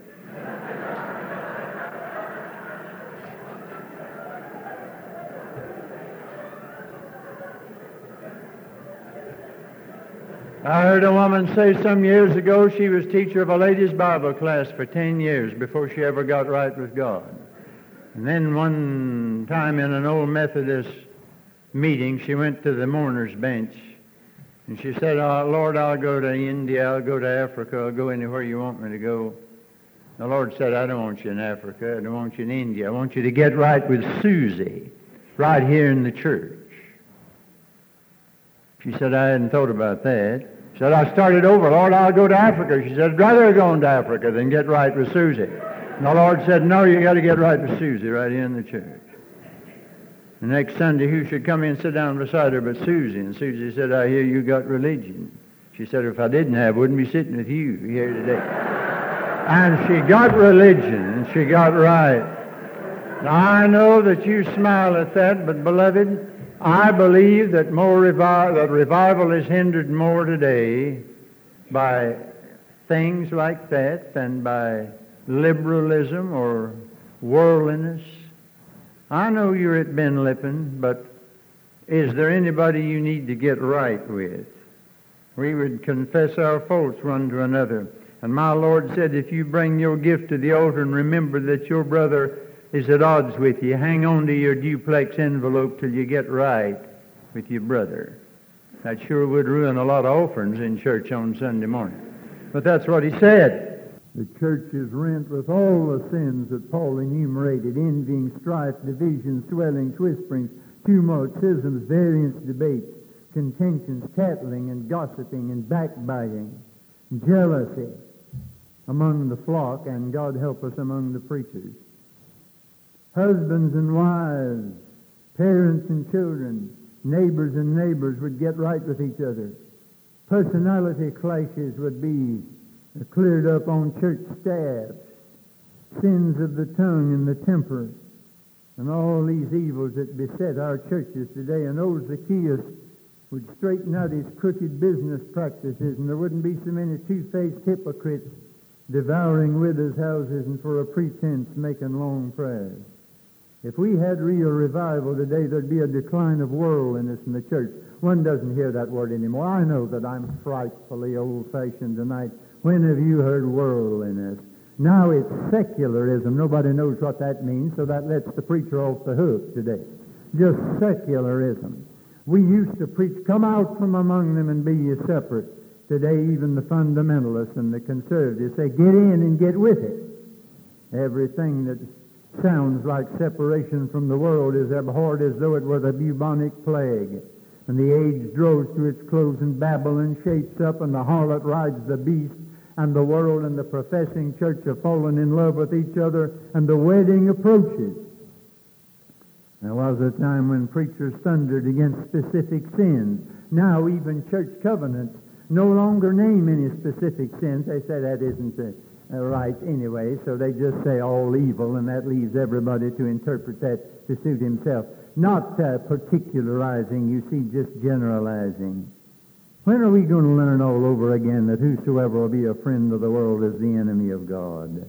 I 10.67 10.81
heard 10.81 11.05
a 11.05 11.13
woman 11.13 11.55
say 11.55 11.81
some 11.81 12.03
years 12.03 12.35
ago 12.35 12.67
she 12.67 12.89
was 12.89 13.05
teacher 13.05 13.41
of 13.41 13.47
a 13.47 13.55
ladies' 13.55 13.93
Bible 13.93 14.33
class 14.33 14.69
for 14.69 14.85
10 14.85 15.21
years 15.21 15.57
before 15.57 15.89
she 15.89 16.03
ever 16.03 16.25
got 16.25 16.45
right 16.45 16.77
with 16.77 16.93
God. 16.93 17.23
And 18.15 18.27
then 18.27 18.53
one 18.53 19.45
time 19.47 19.79
in 19.79 19.93
an 19.93 20.05
old 20.05 20.27
Methodist 20.27 20.89
meeting, 21.71 22.19
she 22.19 22.35
went 22.35 22.63
to 22.63 22.73
the 22.73 22.85
mourner's 22.85 23.33
bench. 23.33 23.77
And 24.67 24.77
she 24.77 24.93
said, 24.95 25.15
oh, 25.15 25.49
Lord, 25.49 25.77
I'll 25.77 25.95
go 25.95 26.19
to 26.19 26.35
India, 26.35 26.85
I'll 26.85 26.99
go 26.99 27.17
to 27.17 27.25
Africa, 27.25 27.77
I'll 27.77 27.91
go 27.91 28.09
anywhere 28.09 28.43
you 28.43 28.59
want 28.59 28.81
me 28.81 28.89
to 28.89 28.97
go. 28.97 29.33
The 30.17 30.27
Lord 30.27 30.53
said, 30.57 30.73
I 30.73 30.85
don't 30.85 31.01
want 31.01 31.23
you 31.23 31.31
in 31.31 31.39
Africa, 31.39 31.95
I 31.97 32.03
don't 32.03 32.13
want 32.13 32.37
you 32.37 32.43
in 32.43 32.51
India. 32.51 32.87
I 32.87 32.89
want 32.89 33.15
you 33.15 33.21
to 33.21 33.31
get 33.31 33.55
right 33.55 33.89
with 33.89 34.03
Susie, 34.21 34.91
right 35.37 35.63
here 35.63 35.93
in 35.93 36.03
the 36.03 36.11
church. 36.11 36.59
She 38.83 38.91
said, 38.97 39.13
I 39.13 39.27
hadn't 39.27 39.51
thought 39.51 39.69
about 39.69 40.03
that 40.03 40.56
said, 40.77 40.93
I 40.93 41.11
started 41.13 41.45
over. 41.45 41.71
Lord, 41.71 41.93
I'll 41.93 42.11
go 42.11 42.27
to 42.27 42.39
Africa. 42.39 42.81
She 42.83 42.95
said, 42.95 43.11
I'd 43.11 43.19
rather 43.19 43.51
go 43.53 43.79
to 43.79 43.87
Africa 43.87 44.31
than 44.31 44.49
get 44.49 44.67
right 44.67 44.95
with 44.95 45.11
Susie. 45.11 45.43
And 45.43 46.05
the 46.05 46.13
Lord 46.13 46.43
said, 46.45 46.63
no, 46.63 46.83
you 46.83 47.01
got 47.01 47.13
to 47.13 47.21
get 47.21 47.39
right 47.39 47.59
with 47.59 47.79
Susie 47.79 48.07
right 48.09 48.31
here 48.31 48.43
in 48.43 48.55
the 48.55 48.63
church. 48.63 49.01
The 50.41 50.47
next 50.47 50.77
Sunday, 50.77 51.09
who 51.09 51.25
should 51.27 51.43
come 51.43 51.63
in 51.63 51.71
and 51.71 51.81
sit 51.81 51.95
down 51.95 52.19
beside 52.19 52.53
her 52.53 52.61
but 52.61 52.77
Susie? 52.85 53.19
And 53.19 53.35
Susie 53.35 53.73
said, 53.75 53.91
I 53.91 54.07
hear 54.07 54.21
you 54.21 54.43
got 54.43 54.65
religion. 54.67 55.35
She 55.75 55.87
said, 55.87 56.05
if 56.05 56.19
I 56.19 56.27
didn't 56.27 56.53
have, 56.53 56.75
I 56.75 56.77
wouldn't 56.77 56.97
be 56.97 57.11
sitting 57.11 57.37
with 57.37 57.47
you 57.47 57.77
here 57.77 58.13
today. 58.13 58.37
and 59.47 59.87
she 59.87 60.07
got 60.07 60.35
religion, 60.35 60.93
and 60.93 61.33
she 61.33 61.45
got 61.45 61.73
right. 61.73 62.35
Now, 63.23 63.33
I 63.33 63.65
know 63.65 64.01
that 64.03 64.25
you 64.25 64.43
smile 64.53 64.95
at 64.95 65.15
that, 65.15 65.45
but 65.47 65.63
beloved, 65.63 66.36
I 66.59 66.91
believe 66.91 67.51
that 67.51 67.71
more 67.71 68.01
revi- 68.01 68.55
that 68.55 68.69
revival 68.69 69.31
is 69.31 69.45
hindered 69.45 69.89
more 69.89 70.25
today 70.25 71.01
by 71.71 72.15
things 72.87 73.31
like 73.31 73.69
that 73.69 74.13
than 74.13 74.41
by 74.41 74.87
liberalism 75.27 76.33
or 76.33 76.73
worldliness 77.21 78.01
I 79.09 79.29
know 79.29 79.53
you're 79.53 79.77
at 79.77 79.95
Ben 79.95 80.23
Lippen, 80.23 80.79
but 80.81 81.05
is 81.87 82.13
there 82.13 82.29
anybody 82.29 82.81
you 82.81 82.99
need 82.99 83.27
to 83.27 83.35
get 83.35 83.61
right 83.61 84.05
with? 84.09 84.45
We 85.37 85.55
would 85.55 85.83
confess 85.83 86.37
our 86.37 86.59
faults 86.59 87.01
one 87.03 87.29
to 87.29 87.43
another. 87.43 87.87
And 88.21 88.33
my 88.33 88.51
Lord 88.51 88.93
said, 88.95 89.15
if 89.15 89.31
you 89.31 89.45
bring 89.45 89.79
your 89.79 89.95
gift 89.95 90.27
to 90.29 90.37
the 90.37 90.51
altar 90.51 90.81
and 90.81 90.93
remember 90.93 91.39
that 91.39 91.69
your 91.69 91.85
brother 91.85 92.39
is 92.73 92.89
at 92.89 93.01
odds 93.01 93.37
with 93.37 93.63
you, 93.63 93.75
hang 93.75 94.05
on 94.05 94.27
to 94.27 94.33
your 94.33 94.55
duplex 94.55 95.17
envelope 95.19 95.79
till 95.79 95.91
you 95.91 96.05
get 96.05 96.29
right 96.29 96.77
with 97.33 97.49
your 97.49 97.61
brother. 97.61 98.17
That 98.83 99.01
sure 99.07 99.27
would 99.27 99.47
ruin 99.47 99.77
a 99.77 99.85
lot 99.85 100.05
of 100.05 100.15
offerings 100.15 100.59
in 100.59 100.79
church 100.79 101.11
on 101.11 101.37
Sunday 101.37 101.65
morning. 101.65 102.01
But 102.51 102.63
that's 102.63 102.87
what 102.87 103.03
he 103.03 103.11
said. 103.19 103.99
The 104.15 104.27
church 104.39 104.73
is 104.73 104.91
rent 104.91 105.29
with 105.29 105.49
all 105.49 105.87
the 105.87 106.09
sins 106.09 106.49
that 106.49 106.71
Paul 106.71 106.99
enumerated 106.99 107.77
envying, 107.77 108.31
strife, 108.41 108.75
division, 108.85 109.45
swelling, 109.49 109.91
whisperings, 109.91 110.49
tumult, 110.85 111.31
schisms, 111.37 111.87
variance, 111.87 112.35
debates, 112.45 112.95
contentions, 113.33 114.03
tattling, 114.15 114.71
and 114.71 114.89
gossiping, 114.89 115.51
and 115.51 115.67
backbiting, 115.69 116.59
jealousy 117.27 117.93
among 118.87 119.29
the 119.29 119.37
flock, 119.37 119.85
and 119.85 120.11
God 120.11 120.35
help 120.35 120.63
us 120.63 120.73
among 120.77 121.13
the 121.13 121.19
preachers. 121.19 121.73
Husbands 123.17 123.73
and 123.73 123.95
wives, 123.95 124.77
parents 125.37 125.89
and 125.89 126.05
children, 126.11 126.69
neighbors 127.03 127.55
and 127.55 127.75
neighbors 127.75 128.21
would 128.21 128.37
get 128.37 128.55
right 128.57 128.81
with 128.83 129.01
each 129.01 129.19
other. 129.19 129.53
Personality 130.29 131.09
clashes 131.09 131.73
would 131.79 131.99
be 131.99 132.43
cleared 133.09 133.47
up 133.47 133.67
on 133.67 133.99
church 133.99 134.21
staffs. 134.41 135.01
Sins 135.99 136.39
of 136.39 136.53
the 136.53 136.67
tongue 136.77 137.11
and 137.15 137.27
the 137.27 137.33
temper, 137.43 137.89
and 138.77 138.87
all 138.87 139.25
these 139.25 139.51
evils 139.51 139.95
that 139.95 140.15
beset 140.15 140.59
our 140.59 140.77
churches 140.77 141.27
today. 141.33 141.65
And 141.65 141.79
old 141.79 142.07
Zacchaeus 142.07 142.61
would 143.31 143.49
straighten 143.57 143.95
out 143.95 144.11
his 144.11 144.27
crooked 144.37 144.79
business 144.79 145.21
practices, 145.33 145.97
and 145.97 146.07
there 146.07 146.17
wouldn't 146.17 146.43
be 146.43 146.53
so 146.63 146.69
many 146.69 146.99
two-faced 147.07 147.65
hypocrites 147.65 148.29
devouring 148.91 149.59
widows' 149.59 149.97
houses 149.97 150.45
and 150.45 150.61
for 150.61 150.81
a 150.81 150.85
pretense 150.85 151.49
making 151.55 151.97
long 151.99 152.31
prayers. 152.35 152.77
If 153.63 153.77
we 153.77 153.97
had 153.97 154.21
real 154.21 154.49
revival 154.49 155.15
today, 155.15 155.47
there'd 155.47 155.69
be 155.69 155.79
a 155.79 155.87
decline 155.87 156.41
of 156.41 156.51
worldliness 156.51 157.19
in 157.25 157.33
the 157.33 157.41
church. 157.41 157.71
One 158.01 158.23
doesn't 158.23 158.55
hear 158.55 158.71
that 158.71 158.89
word 158.89 159.11
anymore. 159.11 159.47
I 159.47 159.63
know 159.63 159.87
that 159.87 160.05
I'm 160.05 160.39
frightfully 160.43 161.17
old-fashioned 161.17 161.95
tonight. 161.97 162.29
When 162.61 162.87
have 162.87 162.99
you 162.99 163.17
heard 163.19 163.47
worldliness? 163.47 164.39
Now 164.77 165.09
it's 165.09 165.29
secularism. 165.49 166.37
Nobody 166.37 166.69
knows 166.69 167.01
what 167.01 167.17
that 167.19 167.43
means, 167.43 167.73
so 167.75 167.85
that 167.85 168.05
lets 168.05 168.29
the 168.35 168.43
preacher 168.43 168.79
off 168.79 169.03
the 169.05 169.15
hook 169.15 169.55
today. 169.55 169.81
Just 170.37 170.59
secularism. 170.79 171.83
We 172.27 172.41
used 172.41 172.77
to 172.77 172.85
preach, 172.85 173.25
come 173.25 173.43
out 173.43 173.79
from 173.79 173.95
among 173.95 174.35
them 174.35 174.49
and 174.49 174.63
be 174.63 174.75
ye 174.75 174.95
separate. 175.07 175.49
Today, 175.87 176.31
even 176.31 176.53
the 176.53 176.61
fundamentalists 176.61 177.57
and 177.57 177.73
the 177.73 177.79
conservatives 177.79 178.55
say, 178.55 178.69
get 178.69 178.93
in 178.93 179.23
and 179.23 179.39
get 179.39 179.57
with 179.57 179.79
it. 179.79 180.03
Everything 180.93 181.65
that 181.65 181.79
sounds 182.41 182.85
like 182.85 183.05
separation 183.17 183.89
from 183.89 184.07
the 184.07 184.17
world 184.17 184.55
is 184.55 184.71
abhorred 184.71 185.21
as 185.21 185.39
though 185.39 185.55
it 185.55 185.63
were 185.63 185.79
the 185.79 185.93
bubonic 185.93 186.53
plague. 186.63 187.21
And 187.67 187.77
the 187.77 187.93
age 187.93 188.33
draws 188.33 188.67
to 188.75 188.85
its 188.85 189.09
close, 189.09 189.37
and 189.41 189.59
Babylon 189.59 190.15
shapes 190.23 190.61
up, 190.61 190.81
and 190.81 190.93
the 190.93 191.03
harlot 191.03 191.43
rides 191.43 191.85
the 191.87 191.97
beast, 191.97 192.33
and 192.77 192.95
the 192.95 193.03
world 193.03 193.43
and 193.43 193.57
the 193.57 193.63
professing 193.63 194.37
church 194.37 194.63
have 194.65 194.81
fallen 194.81 195.17
in 195.17 195.35
love 195.35 195.55
with 195.55 195.73
each 195.73 195.97
other, 195.97 196.39
and 196.53 196.67
the 196.67 196.77
wedding 196.77 197.29
approaches. 197.29 197.97
There 199.61 199.73
was 199.73 199.99
a 199.99 200.11
time 200.19 200.49
when 200.49 200.67
preachers 200.67 201.13
thundered 201.23 201.67
against 201.67 202.09
specific 202.09 202.63
sins. 202.75 203.27
Now 203.51 203.87
even 203.87 204.27
church 204.29 204.61
covenants 204.61 205.17
no 205.49 205.65
longer 205.67 206.13
name 206.13 206.47
any 206.47 206.69
specific 206.79 207.31
sins. 207.39 207.65
They 207.65 207.81
say 207.81 207.99
that 207.99 208.21
isn't 208.21 208.59
uh, 208.59 208.71
right 209.09 209.55
anyway, 209.63 210.17
so 210.25 210.35
they 210.35 210.51
just 210.51 210.83
say 210.83 210.99
all 210.99 211.35
evil, 211.35 211.77
and 211.77 211.87
that 211.87 212.07
leaves 212.07 212.35
everybody 212.35 212.91
to 212.91 213.05
interpret 213.05 213.59
that 213.61 214.07
to 214.07 214.15
suit 214.23 214.41
himself. 214.41 214.85
Not 215.15 215.59
uh, 215.59 215.79
particularizing, 215.87 217.09
you 217.09 217.23
see, 217.31 217.49
just 217.51 217.71
generalizing. 217.81 218.91
When 219.63 219.81
are 219.81 219.91
we 219.91 220.01
going 220.01 220.23
to 220.23 220.31
learn 220.31 220.61
all 220.61 220.85
over 220.85 221.15
again 221.15 221.47
that 221.47 221.59
whosoever 221.59 222.21
will 222.21 222.29
be 222.29 222.45
a 222.45 222.53
friend 222.63 222.93
of 222.93 223.01
the 223.01 223.09
world 223.09 223.43
is 223.43 223.59
the 223.59 223.75
enemy 223.75 224.11
of 224.11 224.27
God? 224.27 224.87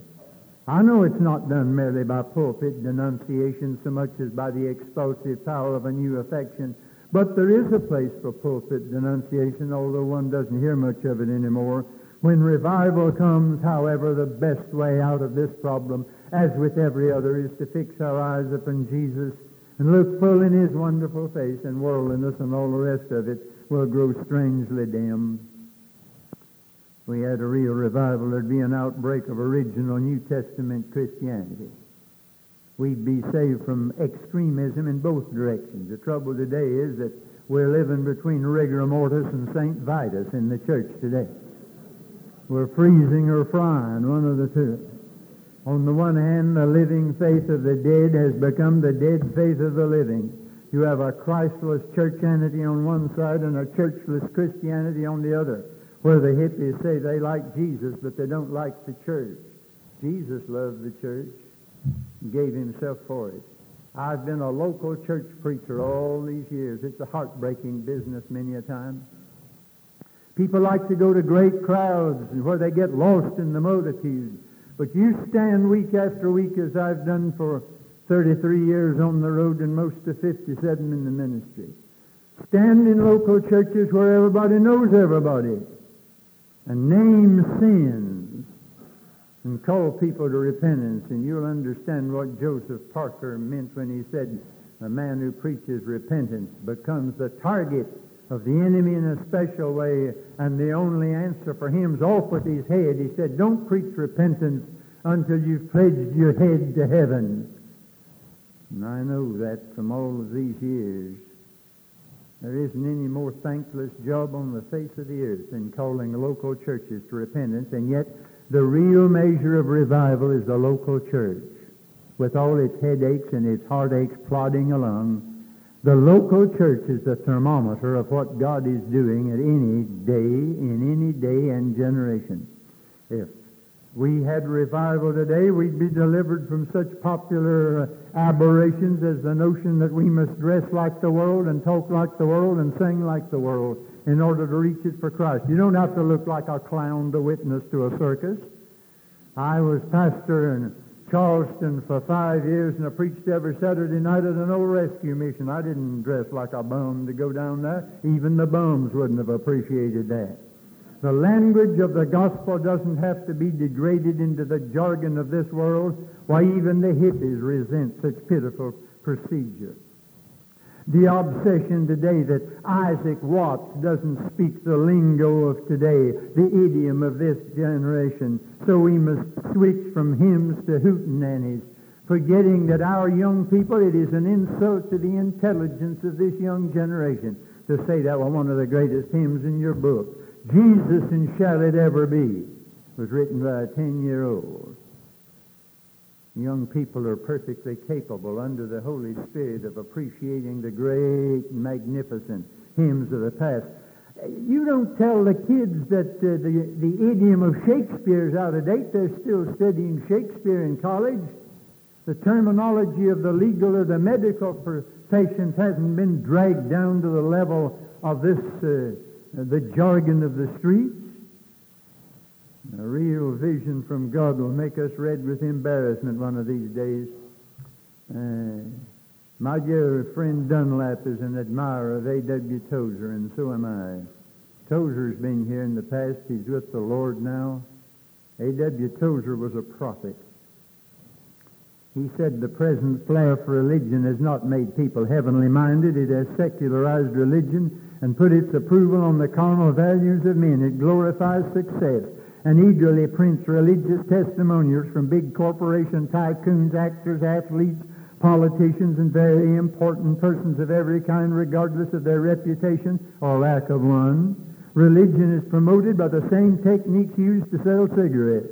I 0.69 0.83
know 0.83 1.03
it's 1.03 1.21
not 1.21 1.49
done 1.49 1.75
merely 1.75 2.05
by 2.05 2.23
pulpit 2.23 2.85
denunciation 2.85 3.81
so 3.83 3.91
much 3.91 4.11
as 4.21 4.31
by 4.31 4.51
the 4.51 4.67
explosive 4.67 5.45
power 5.45 5.75
of 5.75 5.87
a 5.87 5.91
new 5.91 6.19
affection, 6.19 6.77
but 7.11 7.35
there 7.35 7.51
is 7.51 7.73
a 7.73 7.81
place 7.81 8.13
for 8.21 8.33
pulpit 8.33 8.93
denunciation, 8.93 9.73
although 9.73 10.05
one 10.05 10.31
doesn't 10.31 10.61
hear 10.61 10.77
much 10.77 11.03
of 11.05 11.23
it 11.23 11.29
anymore. 11.33 11.87
When 12.21 12.41
revival 12.41 13.13
comes, 13.13 13.63
however, 13.63 14.13
the 14.13 14.27
best 14.27 14.75
way 14.75 15.01
out 15.01 15.23
of 15.23 15.35
this 15.35 15.51
problem, 15.63 16.05
as 16.33 16.51
with 16.57 16.77
every 16.77 17.13
other, 17.13 17.39
is 17.39 17.57
to 17.59 17.67
fix 17.67 18.01
our 18.01 18.21
eyes 18.21 18.53
upon 18.53 18.89
Jesus 18.89 19.39
and 19.79 19.93
look 19.93 20.19
full 20.19 20.43
in 20.43 20.53
his 20.53 20.71
wonderful 20.71 21.29
face, 21.29 21.65
and 21.65 21.81
worldliness 21.81 22.35
and 22.41 22.53
all 22.53 22.71
the 22.71 22.77
rest 22.77 23.13
of 23.13 23.29
it 23.29 23.39
will 23.71 23.87
grow 23.87 24.13
strangely 24.25 24.87
dim. 24.87 25.39
We 27.07 27.21
had 27.21 27.41
a 27.41 27.47
real 27.47 27.73
revival. 27.73 28.31
There'd 28.31 28.49
be 28.49 28.61
an 28.61 28.75
outbreak 28.75 29.29
of 29.29 29.39
original 29.39 29.99
New 29.99 30.19
Testament 30.19 30.93
Christianity. 30.93 31.71
We'd 32.77 33.05
be 33.05 33.23
saved 33.33 33.65
from 33.65 33.93
extremism 34.01 34.89
in 34.89 34.99
both 34.99 35.33
directions. 35.33 35.89
The 35.89 35.97
trouble 35.99 36.35
today 36.35 36.67
is 36.67 36.99
that 36.99 37.13
we're 37.49 37.71
living 37.71 38.05
between 38.05 38.43
rigor 38.43 38.87
mortis 38.87 39.27
and 39.27 39.49
St. 39.55 39.79
Vitus 39.79 40.33
in 40.35 40.49
the 40.49 40.59
church 40.59 40.91
today. 41.01 41.27
We're 42.49 42.69
freezing 42.75 43.29
or 43.29 43.45
frying, 43.45 44.09
one 44.09 44.25
of 44.25 44.39
the 44.39 44.49
two. 44.49 44.91
On 45.67 45.85
the 45.85 45.93
one 45.93 46.17
hand, 46.17 46.57
the 46.57 46.65
living 46.65 47.13
faith 47.21 47.45
of 47.51 47.63
the 47.63 47.77
dead 47.77 48.17
has 48.17 48.33
become 48.41 48.81
the 48.81 48.93
dead 48.93 49.21
faith 49.37 49.61
of 49.61 49.75
the 49.75 49.85
living. 49.85 50.33
You 50.73 50.81
have 50.81 51.01
a 51.01 51.13
Christless 51.13 51.83
churchianity 51.93 52.65
on 52.65 52.85
one 52.85 53.15
side 53.17 53.41
and 53.41 53.57
a 53.57 53.67
churchless 53.77 54.33
Christianity 54.33 55.05
on 55.05 55.21
the 55.21 55.39
other, 55.39 55.65
where 56.01 56.21
the 56.21 56.29
hippies 56.29 56.81
say 56.83 56.99
they 56.99 57.21
like 57.21 57.55
Jesus, 57.55 57.95
but 58.03 58.17
they 58.17 58.27
don't 58.27 58.51
like 58.51 58.87
the 58.87 58.97
church. 59.05 59.39
Jesus 60.01 60.43
loved 60.49 60.83
the 60.83 60.93
church 61.01 61.35
and 62.23 62.33
gave 62.33 62.55
himself 62.55 62.97
for 63.07 63.29
it. 63.31 63.43
I've 63.95 64.25
been 64.25 64.41
a 64.41 64.51
local 64.51 64.97
church 65.05 65.27
preacher 65.43 65.85
all 65.85 66.23
these 66.23 66.51
years. 66.51 66.81
It's 66.83 67.01
a 67.01 67.07
heartbreaking 67.07 67.83
business 67.83 68.25
many 68.31 68.55
a 68.55 68.63
time. 68.63 69.07
People 70.39 70.61
like 70.61 70.87
to 70.87 70.95
go 70.95 71.13
to 71.13 71.21
great 71.21 71.65
crowds 71.65 72.31
and 72.31 72.45
where 72.45 72.59
they 72.59 72.71
get 72.71 72.95
lost 72.95 73.39
in 73.39 73.53
the 73.53 73.61
multitude. 73.61 74.39
But 74.77 74.95
you 74.95 75.27
stand 75.31 75.69
week 75.69 75.93
after 75.95 76.31
week 76.31 76.57
as 76.57 76.77
I've 76.77 77.05
done 77.05 77.35
for 77.37 77.65
33 78.07 78.65
years 78.65 79.01
on 79.01 79.21
the 79.21 79.33
road 79.33 79.59
and 79.59 79.75
most 79.75 79.97
of 80.07 80.21
57 80.21 80.63
in 80.79 81.05
the 81.05 81.11
ministry. 81.11 81.69
Stand 82.51 82.87
in 82.87 83.05
local 83.05 83.41
churches 83.41 83.93
where 83.93 84.15
everybody 84.15 84.61
knows 84.61 84.95
everybody 84.95 85.59
and 86.67 86.89
name 86.89 87.43
sins 87.59 88.47
and 89.43 89.65
call 89.67 89.91
people 89.91 90.31
to 90.31 90.37
repentance 90.37 91.05
and 91.11 91.27
you'll 91.27 91.47
understand 91.47 92.13
what 92.13 92.41
Joseph 92.41 92.83
Parker 92.95 93.39
meant 93.39 93.75
when 93.77 93.91
he 93.91 94.09
said 94.13 94.41
a 94.83 94.89
man 94.89 95.19
who 95.19 95.33
preaches 95.33 95.83
repentance 95.83 96.49
becomes 96.65 97.19
the 97.19 97.29
target 97.43 97.89
of 98.31 98.45
the 98.45 98.53
enemy 98.53 98.95
in 98.95 99.05
a 99.07 99.27
special 99.27 99.73
way, 99.73 100.13
and 100.39 100.59
the 100.59 100.73
only 100.73 101.15
answer 101.15 101.55
for 101.55 101.71
him 101.71 101.97
is 101.97 102.03
off 102.03 102.31
with 102.31 102.45
his 102.45 102.67
head. 102.67 102.97
He 103.01 103.15
said, 103.17 103.39
Don't 103.39 103.67
preach 103.67 103.97
repentance 103.97 104.65
until 105.05 105.41
you've 105.41 105.73
pledged 105.73 106.15
your 106.15 106.33
head 106.39 106.75
to 106.75 106.87
heaven. 106.87 107.55
And 108.71 108.85
I 108.85 109.03
know 109.03 109.33
that 109.39 109.75
from 109.75 109.91
all 109.91 110.21
of 110.21 110.33
these 110.33 110.61
years. 110.61 111.17
There 112.43 112.65
isn't 112.65 112.85
any 112.85 113.09
more 113.09 113.33
thankless 113.43 113.91
job 114.05 114.35
on 114.35 114.53
the 114.53 114.63
face 114.63 114.97
of 114.99 115.09
the 115.09 115.23
earth 115.23 115.51
than 115.51 115.73
calling 115.73 116.13
local 116.13 116.55
churches 116.55 117.03
to 117.09 117.17
repentance, 117.17 117.73
and 117.73 117.91
yet 117.91 118.07
the 118.51 118.63
real 118.63 119.09
measure 119.09 119.59
of 119.59 119.67
revival 119.67 120.31
is 120.31 120.47
the 120.47 120.57
local 120.57 121.01
church, 121.01 121.43
with 122.19 122.37
all 122.37 122.59
its 122.59 122.81
headaches 122.81 123.33
and 123.33 123.47
its 123.47 123.67
heartaches 123.69 124.17
plodding 124.29 124.73
along 124.73 125.38
the 125.85 125.95
local 125.95 126.49
church 126.57 126.89
is 126.89 127.05
the 127.05 127.17
thermometer 127.17 127.95
of 127.97 128.11
what 128.11 128.39
God 128.39 128.67
is 128.67 128.83
doing 128.91 129.31
at 129.31 129.39
any 129.39 129.85
day, 130.05 130.27
in 130.59 130.83
any 130.83 131.13
day 131.13 131.55
and 131.55 131.77
generation. 131.77 132.47
If 133.11 133.29
we 133.95 134.23
had 134.23 134.47
revival 134.47 135.15
today, 135.15 135.51
we'd 135.51 135.79
be 135.79 135.89
delivered 135.89 136.49
from 136.49 136.69
such 136.73 137.01
popular 137.01 137.89
aberrations 138.15 139.03
as 139.03 139.23
the 139.23 139.35
notion 139.35 139.79
that 139.79 139.93
we 139.93 140.05
must 140.05 140.39
dress 140.41 140.65
like 140.73 141.01
the 141.01 141.11
world 141.11 141.47
and 141.47 141.63
talk 141.63 141.89
like 141.91 142.19
the 142.19 142.27
world 142.27 142.59
and 142.59 142.73
sing 142.79 143.05
like 143.05 143.31
the 143.31 143.39
world 143.39 143.79
in 144.07 144.21
order 144.21 144.47
to 144.47 144.55
reach 144.55 144.85
it 144.85 144.99
for 145.01 145.11
Christ. 145.11 145.45
You 145.49 145.57
don't 145.57 145.75
have 145.75 145.95
to 145.95 146.03
look 146.03 146.27
like 146.27 146.49
a 146.49 146.59
clown 146.59 147.13
to 147.13 147.21
witness 147.21 147.63
to 147.71 147.87
a 147.87 147.99
circus. 147.99 148.39
I 149.37 149.61
was 149.61 149.81
pastor 149.93 150.55
and 150.55 150.75
Charleston 151.11 151.83
for 151.87 152.01
five 152.03 152.45
years, 152.45 152.77
and 152.77 152.87
I 152.87 152.91
preached 152.91 153.27
every 153.29 153.55
Saturday 153.61 154.01
night 154.01 154.25
at 154.25 154.35
an 154.35 154.51
old 154.51 154.69
rescue 154.69 155.15
mission. 155.15 155.49
I 155.49 155.63
didn't 155.63 156.03
dress 156.03 156.27
like 156.33 156.53
a 156.53 156.63
bum 156.63 157.07
to 157.07 157.13
go 157.13 157.33
down 157.33 157.63
there. 157.63 157.89
Even 158.05 158.37
the 158.37 158.47
bums 158.47 158.93
wouldn't 158.93 159.19
have 159.19 159.29
appreciated 159.29 160.09
that. 160.09 160.37
The 161.01 161.13
language 161.13 161.79
of 161.79 161.95
the 161.95 162.05
gospel 162.05 162.59
doesn't 162.59 162.97
have 162.99 163.27
to 163.27 163.35
be 163.35 163.51
degraded 163.51 164.21
into 164.21 164.45
the 164.45 164.59
jargon 164.59 165.17
of 165.17 165.31
this 165.31 165.47
world. 165.53 166.09
Why, 166.27 166.43
even 166.43 166.81
the 166.81 166.89
hippies 166.89 167.41
resent 167.41 168.03
such 168.03 168.27
pitiful 168.29 168.73
procedure. 169.03 169.77
The 170.89 171.05
obsession 171.05 171.87
today 171.87 172.25
that 172.25 172.41
Isaac 172.65 173.21
Watts 173.21 173.77
doesn't 173.83 174.33
speak 174.33 174.65
the 174.65 174.77
lingo 174.77 175.53
of 175.53 175.69
today, 175.69 176.17
the 176.33 176.49
idiom 176.49 177.03
of 177.03 177.19
this 177.19 177.37
generation, 177.55 178.41
so 178.65 178.79
we 178.79 178.97
must 178.97 179.29
switch 179.53 179.93
from 179.93 180.17
hymns 180.17 180.65
to 180.65 180.81
hootenannies, 180.81 181.61
forgetting 182.07 182.67
that 182.69 182.81
our 182.81 183.11
young 183.11 183.45
people, 183.45 183.77
it 183.87 183.95
is 183.95 184.15
an 184.15 184.25
insult 184.25 184.89
to 184.89 184.97
the 184.97 185.13
intelligence 185.21 186.03
of 186.05 186.17
this 186.17 186.33
young 186.41 186.73
generation 186.73 187.37
to 187.67 187.77
say 187.87 188.01
that 188.01 188.19
was 188.19 188.33
one 188.33 188.49
of 188.49 188.57
the 188.57 188.67
greatest 188.67 189.13
hymns 189.13 189.45
in 189.45 189.61
your 189.61 189.75
book. 189.75 190.09
Jesus 190.49 191.05
and 191.13 191.29
Shall 191.37 191.61
It 191.61 191.75
Ever 191.75 192.07
Be 192.07 192.49
was 192.97 193.11
written 193.11 193.45
by 193.45 193.65
a 193.65 193.67
10-year-old. 193.67 194.75
Young 196.39 196.69
people 196.69 197.05
are 197.09 197.17
perfectly 197.17 197.75
capable 197.89 198.39
under 198.39 198.69
the 198.69 198.81
Holy 198.81 199.13
Spirit 199.29 199.65
of 199.65 199.77
appreciating 199.77 200.63
the 200.63 200.71
great 200.71 201.51
magnificent 201.51 202.47
hymns 202.77 203.13
of 203.13 203.23
the 203.23 203.33
past. 203.33 203.67
You 204.47 204.65
don't 204.65 204.97
tell 204.97 205.25
the 205.25 205.35
kids 205.35 205.89
that 205.91 206.15
uh, 206.23 206.39
the, 206.39 206.71
the 206.79 207.11
idiom 207.11 207.43
of 207.43 207.59
Shakespeare 207.67 208.31
is 208.31 208.37
out 208.37 208.55
of 208.55 208.67
date. 208.67 208.93
They're 208.93 209.11
still 209.23 209.53
studying 209.57 209.99
Shakespeare 210.07 210.63
in 210.63 210.79
college. 210.79 211.27
The 212.07 212.15
terminology 212.15 213.09
of 213.09 213.23
the 213.23 213.33
legal 213.33 213.75
or 213.75 213.85
the 213.85 213.99
medical 213.99 214.55
professions 214.55 215.57
hasn't 215.59 215.97
been 215.97 216.23
dragged 216.23 216.71
down 216.71 217.03
to 217.03 217.09
the 217.09 217.23
level 217.23 217.77
of 218.05 218.23
this 218.23 218.39
uh, 218.63 218.95
the 219.35 219.61
jargon 219.75 220.23
of 220.23 220.37
the 220.37 220.49
streets. 220.59 221.08
A 222.77 222.83
real 222.83 223.33
vision 223.33 223.83
from 223.83 224.11
God 224.11 224.39
will 224.39 224.51
make 224.51 224.77
us 224.77 224.91
red 224.99 225.25
with 225.25 225.43
embarrassment 225.43 226.19
one 226.19 226.37
of 226.37 226.47
these 226.47 226.69
days. 226.69 227.09
Uh, 228.15 228.69
my 229.39 229.59
dear 229.59 230.05
friend 230.13 230.51
Dunlap 230.51 231.07
is 231.07 231.23
an 231.23 231.39
admirer 231.39 231.97
of 231.97 232.07
A.W. 232.07 232.61
Tozer, 232.69 233.13
and 233.13 233.33
so 233.37 233.55
am 233.55 233.65
I. 233.65 234.05
Tozer's 234.69 235.17
been 235.17 235.47
here 235.47 235.63
in 235.63 235.75
the 235.75 235.83
past. 235.83 236.19
He's 236.29 236.47
with 236.47 236.71
the 236.71 236.79
Lord 236.79 237.23
now. 237.23 237.63
A.W. 238.39 238.89
Tozer 239.01 239.35
was 239.35 239.57
a 239.57 239.63
prophet. 239.63 240.17
He 241.95 242.11
said 242.19 242.39
the 242.39 242.49
present 242.49 243.07
flair 243.07 243.39
for 243.39 243.63
religion 243.63 244.05
has 244.05 244.21
not 244.21 244.47
made 244.47 244.77
people 244.77 245.07
heavenly 245.07 245.49
minded. 245.49 245.97
It 245.97 246.11
has 246.11 246.27
secularized 246.37 247.17
religion 247.17 247.81
and 248.03 248.17
put 248.17 248.31
its 248.31 248.53
approval 248.53 249.01
on 249.01 249.17
the 249.17 249.27
carnal 249.27 249.73
values 249.73 250.27
of 250.27 250.37
men. 250.37 250.63
It 250.63 250.79
glorifies 250.79 251.51
success 251.55 252.05
and 252.49 252.65
eagerly 252.65 253.07
prints 253.07 253.47
religious 253.47 254.01
testimonials 254.09 254.91
from 254.95 255.07
big 255.07 255.35
corporation 255.35 256.09
tycoons, 256.09 256.73
actors, 256.73 257.21
athletes, 257.21 257.77
politicians, 258.21 258.99
and 258.99 259.13
very 259.13 259.59
important 259.59 260.19
persons 260.19 260.59
of 260.59 260.71
every 260.71 260.99
kind, 260.99 261.37
regardless 261.37 261.93
of 261.93 262.05
their 262.05 262.23
reputation 262.23 262.97
or 263.21 263.39
lack 263.39 263.69
of 263.69 263.83
one. 263.83 264.33
Religion 264.73 265.37
is 265.37 265.45
promoted 265.51 265.99
by 265.99 266.09
the 266.09 266.25
same 266.33 266.57
techniques 266.65 267.13
used 267.19 267.51
to 267.53 267.61
sell 267.69 267.85
cigarettes. 267.93 268.49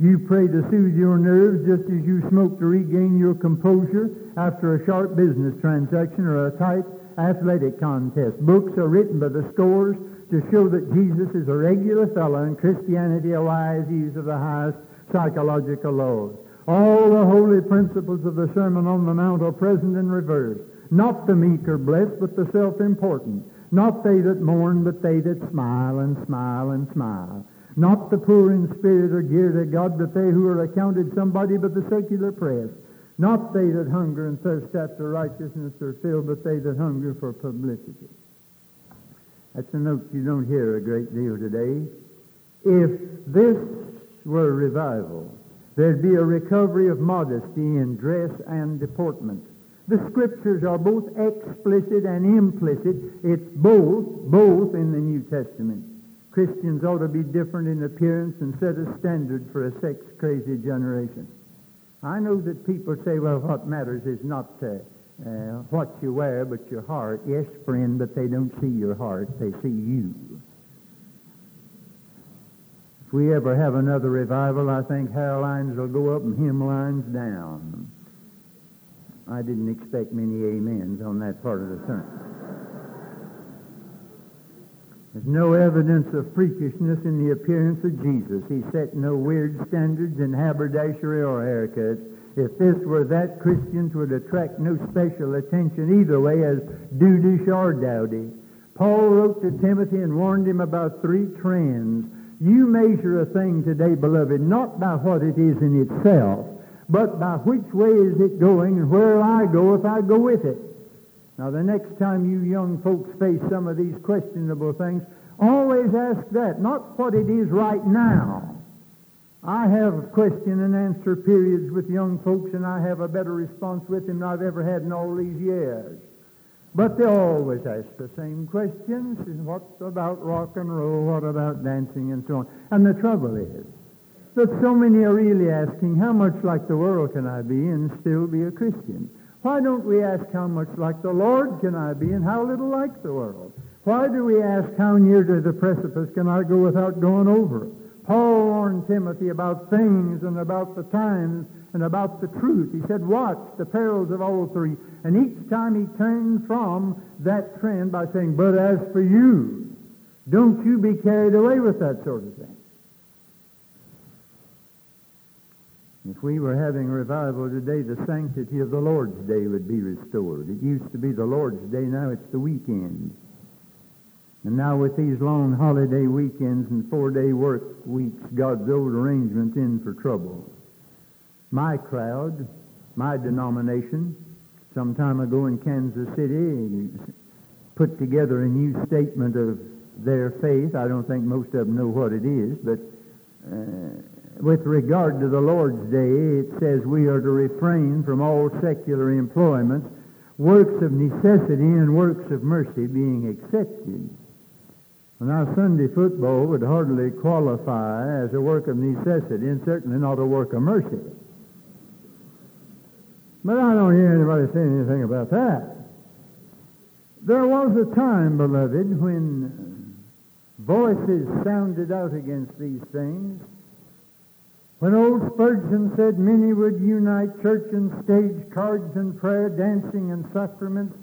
You 0.00 0.18
pray 0.26 0.48
to 0.48 0.66
soothe 0.68 0.98
your 0.98 1.16
nerves 1.16 1.62
just 1.62 1.86
as 1.94 2.02
you 2.02 2.26
smoke 2.28 2.58
to 2.58 2.66
regain 2.66 3.20
your 3.22 3.36
composure 3.36 4.10
after 4.36 4.74
a 4.74 4.84
sharp 4.84 5.14
business 5.14 5.54
transaction 5.60 6.26
or 6.26 6.48
a 6.48 6.58
tight 6.58 6.82
athletic 7.18 7.78
contest. 7.78 8.34
Books 8.40 8.76
are 8.78 8.88
written 8.88 9.20
by 9.20 9.28
the 9.28 9.48
scores 9.52 9.94
to 10.32 10.40
show 10.50 10.66
that 10.66 10.88
Jesus 10.96 11.28
is 11.36 11.46
a 11.46 11.52
regular 11.52 12.08
fellow 12.16 12.44
and 12.44 12.56
Christianity 12.56 13.32
a 13.32 13.42
wise 13.42 13.84
use 13.90 14.16
of 14.16 14.24
the 14.24 14.38
highest 14.38 14.78
psychological 15.12 15.92
laws. 15.92 16.32
All 16.66 17.10
the 17.10 17.26
holy 17.26 17.60
principles 17.60 18.24
of 18.24 18.36
the 18.36 18.48
Sermon 18.54 18.86
on 18.86 19.04
the 19.04 19.12
Mount 19.12 19.42
are 19.42 19.52
present 19.52 19.94
in 19.94 20.08
reverse. 20.08 20.56
Not 20.90 21.26
the 21.26 21.36
meek 21.36 21.68
are 21.68 21.76
blessed, 21.76 22.16
but 22.18 22.34
the 22.34 22.48
self-important. 22.50 23.44
Not 23.72 24.02
they 24.02 24.24
that 24.24 24.40
mourn, 24.40 24.84
but 24.84 25.02
they 25.02 25.20
that 25.20 25.50
smile 25.50 25.98
and 25.98 26.16
smile 26.24 26.70
and 26.70 26.88
smile. 26.92 27.44
Not 27.76 28.08
the 28.08 28.16
poor 28.16 28.52
in 28.52 28.72
spirit 28.78 29.12
are 29.12 29.20
dear 29.20 29.52
to 29.52 29.66
God, 29.66 29.98
but 29.98 30.14
they 30.14 30.32
who 30.32 30.48
are 30.48 30.64
accounted 30.64 31.14
somebody 31.14 31.58
but 31.58 31.74
the 31.74 31.84
secular 31.92 32.32
press. 32.32 32.70
Not 33.18 33.52
they 33.52 33.68
that 33.68 33.88
hunger 33.92 34.28
and 34.28 34.40
thirst 34.40 34.74
after 34.74 35.10
righteousness 35.10 35.74
are 35.82 35.96
filled, 36.00 36.26
but 36.26 36.42
they 36.42 36.56
that 36.56 36.78
hunger 36.78 37.14
for 37.20 37.34
publicity. 37.34 38.08
That's 39.54 39.72
a 39.74 39.78
note 39.78 40.08
you 40.12 40.24
don't 40.24 40.46
hear 40.46 40.76
a 40.76 40.80
great 40.80 41.14
deal 41.14 41.36
today. 41.36 41.86
If 42.64 43.00
this 43.26 43.56
were 44.24 44.52
revival, 44.52 45.30
there'd 45.76 46.02
be 46.02 46.14
a 46.14 46.24
recovery 46.24 46.88
of 46.88 47.00
modesty 47.00 47.60
in 47.60 47.96
dress 47.96 48.30
and 48.46 48.80
deportment. 48.80 49.44
The 49.88 49.98
scriptures 50.10 50.62
are 50.64 50.78
both 50.78 51.08
explicit 51.18 52.04
and 52.04 52.38
implicit. 52.38 52.96
It's 53.24 53.48
both, 53.56 54.06
both 54.30 54.74
in 54.74 54.92
the 54.92 54.98
New 54.98 55.20
Testament. 55.22 55.84
Christians 56.30 56.82
ought 56.82 57.00
to 57.00 57.08
be 57.08 57.22
different 57.22 57.68
in 57.68 57.82
appearance 57.82 58.40
and 58.40 58.54
set 58.58 58.78
a 58.78 58.98
standard 59.00 59.50
for 59.52 59.66
a 59.66 59.80
sex-crazy 59.80 60.62
generation. 60.62 61.28
I 62.02 62.20
know 62.20 62.40
that 62.40 62.66
people 62.66 62.96
say, 63.04 63.18
well, 63.18 63.38
what 63.38 63.66
matters 63.66 64.06
is 64.06 64.24
not 64.24 64.50
uh, 64.62 64.78
uh, 65.20 65.62
what 65.70 65.88
you 66.02 66.12
wear, 66.12 66.44
but 66.44 66.70
your 66.70 66.82
heart. 66.82 67.22
Yes, 67.26 67.46
friend, 67.64 67.98
but 67.98 68.14
they 68.14 68.26
don't 68.26 68.52
see 68.60 68.68
your 68.68 68.94
heart. 68.94 69.28
They 69.38 69.52
see 69.62 69.68
you. 69.68 70.14
If 73.06 73.12
we 73.12 73.34
ever 73.34 73.54
have 73.54 73.74
another 73.74 74.10
revival, 74.10 74.70
I 74.70 74.82
think 74.82 75.12
hair 75.12 75.38
lines 75.38 75.76
will 75.76 75.86
go 75.86 76.16
up 76.16 76.22
and 76.22 76.36
hymn 76.36 76.66
lines 76.66 77.04
down. 77.14 77.90
I 79.30 79.42
didn't 79.42 79.70
expect 79.70 80.12
many 80.12 80.44
amens 80.44 81.00
on 81.02 81.18
that 81.20 81.42
part 81.42 81.60
of 81.60 81.68
the 81.68 81.86
sermon. 81.86 82.22
There's 85.12 85.26
no 85.26 85.52
evidence 85.52 86.12
of 86.14 86.24
freakishness 86.34 87.04
in 87.04 87.26
the 87.26 87.32
appearance 87.32 87.84
of 87.84 88.02
Jesus. 88.02 88.42
He 88.48 88.62
set 88.72 88.94
no 88.96 89.14
weird 89.14 89.68
standards 89.68 90.18
in 90.18 90.32
haberdashery 90.32 91.22
or 91.22 91.44
haircuts. 91.44 92.11
If 92.36 92.56
this 92.58 92.76
were 92.84 93.04
that, 93.04 93.40
Christians 93.40 93.94
would 93.94 94.10
attract 94.10 94.58
no 94.58 94.78
special 94.90 95.34
attention 95.34 96.00
either 96.00 96.18
way 96.18 96.44
as 96.44 96.58
dudish 96.96 97.46
or 97.48 97.74
dowdy. 97.74 98.30
Paul 98.74 99.08
wrote 99.10 99.42
to 99.42 99.50
Timothy 99.58 100.00
and 100.00 100.16
warned 100.16 100.48
him 100.48 100.60
about 100.60 101.02
three 101.02 101.26
trends. 101.40 102.10
You 102.40 102.66
measure 102.66 103.20
a 103.20 103.26
thing 103.26 103.64
today, 103.64 103.94
beloved, 103.94 104.40
not 104.40 104.80
by 104.80 104.94
what 104.94 105.22
it 105.22 105.36
is 105.36 105.58
in 105.58 105.82
itself, 105.82 106.46
but 106.88 107.20
by 107.20 107.36
which 107.36 107.72
way 107.72 107.90
is 107.90 108.18
it 108.20 108.40
going 108.40 108.78
and 108.78 108.90
where 108.90 109.20
I 109.20 109.46
go 109.46 109.74
if 109.74 109.84
I 109.84 110.00
go 110.00 110.18
with 110.18 110.44
it. 110.44 110.58
Now, 111.38 111.50
the 111.50 111.62
next 111.62 111.98
time 111.98 112.30
you 112.30 112.40
young 112.40 112.80
folks 112.82 113.10
face 113.18 113.40
some 113.50 113.68
of 113.68 113.76
these 113.76 113.94
questionable 114.02 114.72
things, 114.72 115.02
always 115.38 115.94
ask 115.94 116.28
that, 116.30 116.60
not 116.60 116.98
what 116.98 117.14
it 117.14 117.28
is 117.28 117.48
right 117.48 117.84
now. 117.86 118.51
I 119.44 119.66
have 119.66 120.12
question 120.12 120.60
and 120.60 120.74
answer 120.74 121.16
periods 121.16 121.72
with 121.72 121.90
young 121.90 122.20
folks, 122.20 122.54
and 122.54 122.64
I 122.64 122.80
have 122.80 123.00
a 123.00 123.08
better 123.08 123.34
response 123.34 123.88
with 123.88 124.06
them 124.06 124.20
than 124.20 124.28
I've 124.28 124.42
ever 124.42 124.62
had 124.62 124.82
in 124.82 124.92
all 124.92 125.16
these 125.16 125.36
years. 125.40 125.98
But 126.76 126.96
they 126.96 127.06
always 127.06 127.66
ask 127.66 127.88
the 127.98 128.08
same 128.16 128.46
questions. 128.46 129.18
What 129.44 129.64
about 129.80 130.24
rock 130.24 130.56
and 130.56 130.70
roll? 130.70 131.06
What 131.06 131.24
about 131.24 131.64
dancing 131.64 132.12
and 132.12 132.24
so 132.28 132.36
on? 132.36 132.46
And 132.70 132.86
the 132.86 132.94
trouble 132.94 133.34
is 133.36 133.66
that 134.36 134.48
so 134.62 134.76
many 134.76 135.02
are 135.02 135.12
really 135.12 135.50
asking, 135.50 135.96
how 135.96 136.12
much 136.12 136.34
like 136.44 136.68
the 136.68 136.76
world 136.76 137.12
can 137.12 137.26
I 137.26 137.42
be 137.42 137.66
and 137.68 137.90
still 138.00 138.28
be 138.28 138.44
a 138.44 138.50
Christian? 138.52 139.10
Why 139.42 139.60
don't 139.60 139.84
we 139.84 140.04
ask 140.04 140.24
how 140.32 140.46
much 140.46 140.68
like 140.76 141.02
the 141.02 141.12
Lord 141.12 141.58
can 141.60 141.74
I 141.74 141.94
be 141.94 142.12
and 142.12 142.24
how 142.24 142.44
little 142.44 142.68
like 142.68 143.02
the 143.02 143.12
world? 143.12 143.52
Why 143.82 144.06
do 144.06 144.24
we 144.24 144.40
ask 144.40 144.68
how 144.78 144.98
near 144.98 145.24
to 145.24 145.40
the 145.40 145.52
precipice 145.52 146.14
can 146.14 146.28
I 146.28 146.44
go 146.44 146.58
without 146.58 147.00
going 147.00 147.26
over 147.26 147.66
warned 148.12 148.86
Timothy 148.86 149.28
about 149.28 149.70
things 149.70 150.22
and 150.22 150.38
about 150.38 150.76
the 150.76 150.84
times 150.84 151.46
and 151.72 151.82
about 151.82 152.20
the 152.20 152.28
truth. 152.38 152.72
He 152.72 152.86
said, 152.86 153.06
watch 153.06 153.38
the 153.58 153.64
perils 153.64 154.10
of 154.10 154.20
all 154.20 154.46
three. 154.48 154.76
And 155.04 155.16
each 155.16 155.50
time 155.50 155.74
he 155.74 155.98
turned 155.98 156.46
from 156.46 157.02
that 157.20 157.60
trend 157.60 157.92
by 157.92 158.06
saying, 158.12 158.36
but 158.36 158.56
as 158.58 158.78
for 158.92 159.00
you, 159.02 159.74
don't 160.28 160.64
you 160.64 160.78
be 160.78 160.94
carried 161.02 161.34
away 161.34 161.60
with 161.60 161.80
that 161.80 162.04
sort 162.04 162.24
of 162.24 162.34
thing. 162.36 162.56
If 166.10 166.22
we 166.22 166.40
were 166.40 166.56
having 166.56 166.88
revival 166.88 167.48
today, 167.48 167.82
the 167.82 167.96
sanctity 168.06 168.58
of 168.58 168.70
the 168.70 168.80
Lord's 168.80 169.16
Day 169.28 169.46
would 169.46 169.68
be 169.68 169.80
restored. 169.80 170.48
It 170.48 170.60
used 170.60 170.90
to 170.92 170.98
be 170.98 171.12
the 171.12 171.24
Lord's 171.24 171.62
Day, 171.70 171.82
now 171.82 172.10
it's 172.10 172.26
the 172.32 172.40
weekend. 172.40 173.16
And 174.44 174.56
now 174.56 174.76
with 174.76 174.96
these 174.96 175.20
long 175.20 175.52
holiday 175.52 176.06
weekends 176.06 176.70
and 176.70 176.88
four-day 176.90 177.32
work 177.32 177.62
weeks, 177.86 178.20
God's 178.34 178.68
old 178.68 178.92
arrangement's 178.92 179.56
in 179.56 179.80
for 179.80 179.94
trouble. 179.94 180.50
my 181.52 181.76
crowd, 181.76 182.48
my 182.96 183.16
denomination, 183.16 184.16
some 184.74 184.94
time 184.94 185.20
ago 185.20 185.46
in 185.46 185.58
Kansas 185.58 186.08
City, 186.16 186.88
put 187.76 187.98
together 187.98 188.42
a 188.42 188.48
new 188.48 188.84
statement 188.86 189.36
of 189.36 189.60
their 189.98 190.30
faith. 190.42 190.74
I 190.74 190.88
don't 190.88 191.06
think 191.06 191.24
most 191.24 191.48
of 191.48 191.66
them 191.66 191.76
know 191.76 191.86
what 191.86 192.12
it 192.12 192.24
is, 192.24 192.56
but 192.58 192.80
uh, 193.46 194.02
with 194.40 194.64
regard 194.64 195.20
to 195.20 195.28
the 195.28 195.40
Lord's 195.40 195.90
Day, 195.92 196.48
it 196.48 196.58
says 196.58 196.84
we 196.86 197.06
are 197.06 197.20
to 197.20 197.30
refrain 197.30 198.02
from 198.02 198.20
all 198.22 198.50
secular 198.60 199.12
employments, 199.12 199.88
works 200.38 200.82
of 200.82 200.92
necessity 200.92 201.62
and 201.62 201.94
works 201.94 202.30
of 202.32 202.42
mercy 202.42 202.86
being 202.86 203.28
accepted. 203.28 204.08
Now, 205.22 205.54
Sunday 205.54 205.86
football 205.86 206.46
would 206.46 206.62
hardly 206.62 207.12
qualify 207.12 208.24
as 208.24 208.34
a 208.34 208.40
work 208.40 208.66
of 208.66 208.76
necessity 208.76 209.48
and 209.48 209.64
certainly 209.64 209.96
not 209.96 210.18
a 210.18 210.26
work 210.26 210.52
of 210.52 210.62
mercy. 210.62 210.98
But 213.44 213.56
I 213.56 213.74
don't 213.74 213.94
hear 213.94 214.14
anybody 214.14 214.52
saying 214.52 214.80
anything 214.80 215.04
about 215.04 215.30
that. 215.30 215.76
There 217.22 217.46
was 217.46 217.70
a 217.76 217.94
time, 217.94 218.36
beloved, 218.36 219.00
when 219.00 219.94
voices 220.58 221.28
sounded 221.44 221.92
out 221.92 222.14
against 222.14 222.58
these 222.58 222.82
things. 222.90 223.40
When 224.80 224.92
old 224.92 225.32
Spurgeon 225.34 225.92
said 225.94 226.18
many 226.18 226.52
would 226.52 226.80
unite 226.80 227.40
church 227.42 227.72
and 227.72 227.92
stage, 228.02 228.50
cards 228.52 228.96
and 228.96 229.16
prayer, 229.16 229.48
dancing 229.48 230.10
and 230.10 230.24
sacraments, 230.32 230.96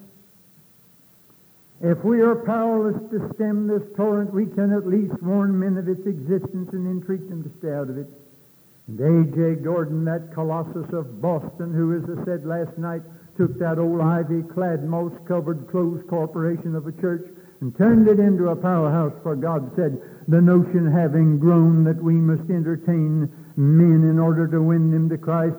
if 1.82 2.04
we 2.04 2.20
are 2.22 2.36
powerless 2.36 3.00
to 3.12 3.32
stem 3.36 3.68
this 3.68 3.84
torrent, 3.96 4.34
we 4.34 4.46
can 4.46 4.74
at 4.74 4.88
least 4.88 5.22
warn 5.24 5.58
men 5.58 5.78
of 5.78 5.88
its 5.88 6.06
existence 6.06 6.70
and 6.74 6.88
entreat 6.88 7.30
them 7.30 7.44
to 7.44 7.50
stay 7.60 7.74
out 7.74 7.89
of 7.89 7.98
it. 7.98 8.08
And 8.88 9.00
A.J. 9.00 9.62
Gordon, 9.63 10.04
that 10.06 10.34
colossus 10.34 10.92
of 10.92 11.22
Boston, 11.22 11.74
who, 11.74 11.96
as 11.96 12.04
I 12.10 12.26
said 12.26 12.46
last 12.46 12.78
night, 12.78 13.02
took 13.38 13.58
that 13.60 13.80
old 13.80 14.02
ivy-clad, 14.02 14.84
moss-covered, 14.84 15.70
closed 15.70 16.08
corporation 16.08 16.76
of 16.76 16.88
a 16.88 16.92
church 16.92 17.30
and 17.62 17.76
turned 17.78 18.08
it 18.08 18.20
into 18.20 18.50
a 18.50 18.56
powerhouse, 18.56 19.13
for 19.24 19.36
God 19.36 19.72
said, 19.76 20.02
the 20.28 20.42
notion 20.42 20.92
having 20.92 21.39
grown 21.39 21.84
that 21.86 22.02
we 22.02 22.13
must 22.15 22.50
entertain 22.50 23.32
men 23.56 24.10
in 24.10 24.20
order 24.20 24.48
to 24.48 24.62
win 24.62 24.92
them 24.92 25.08
to 25.10 25.18
Christ, 25.18 25.56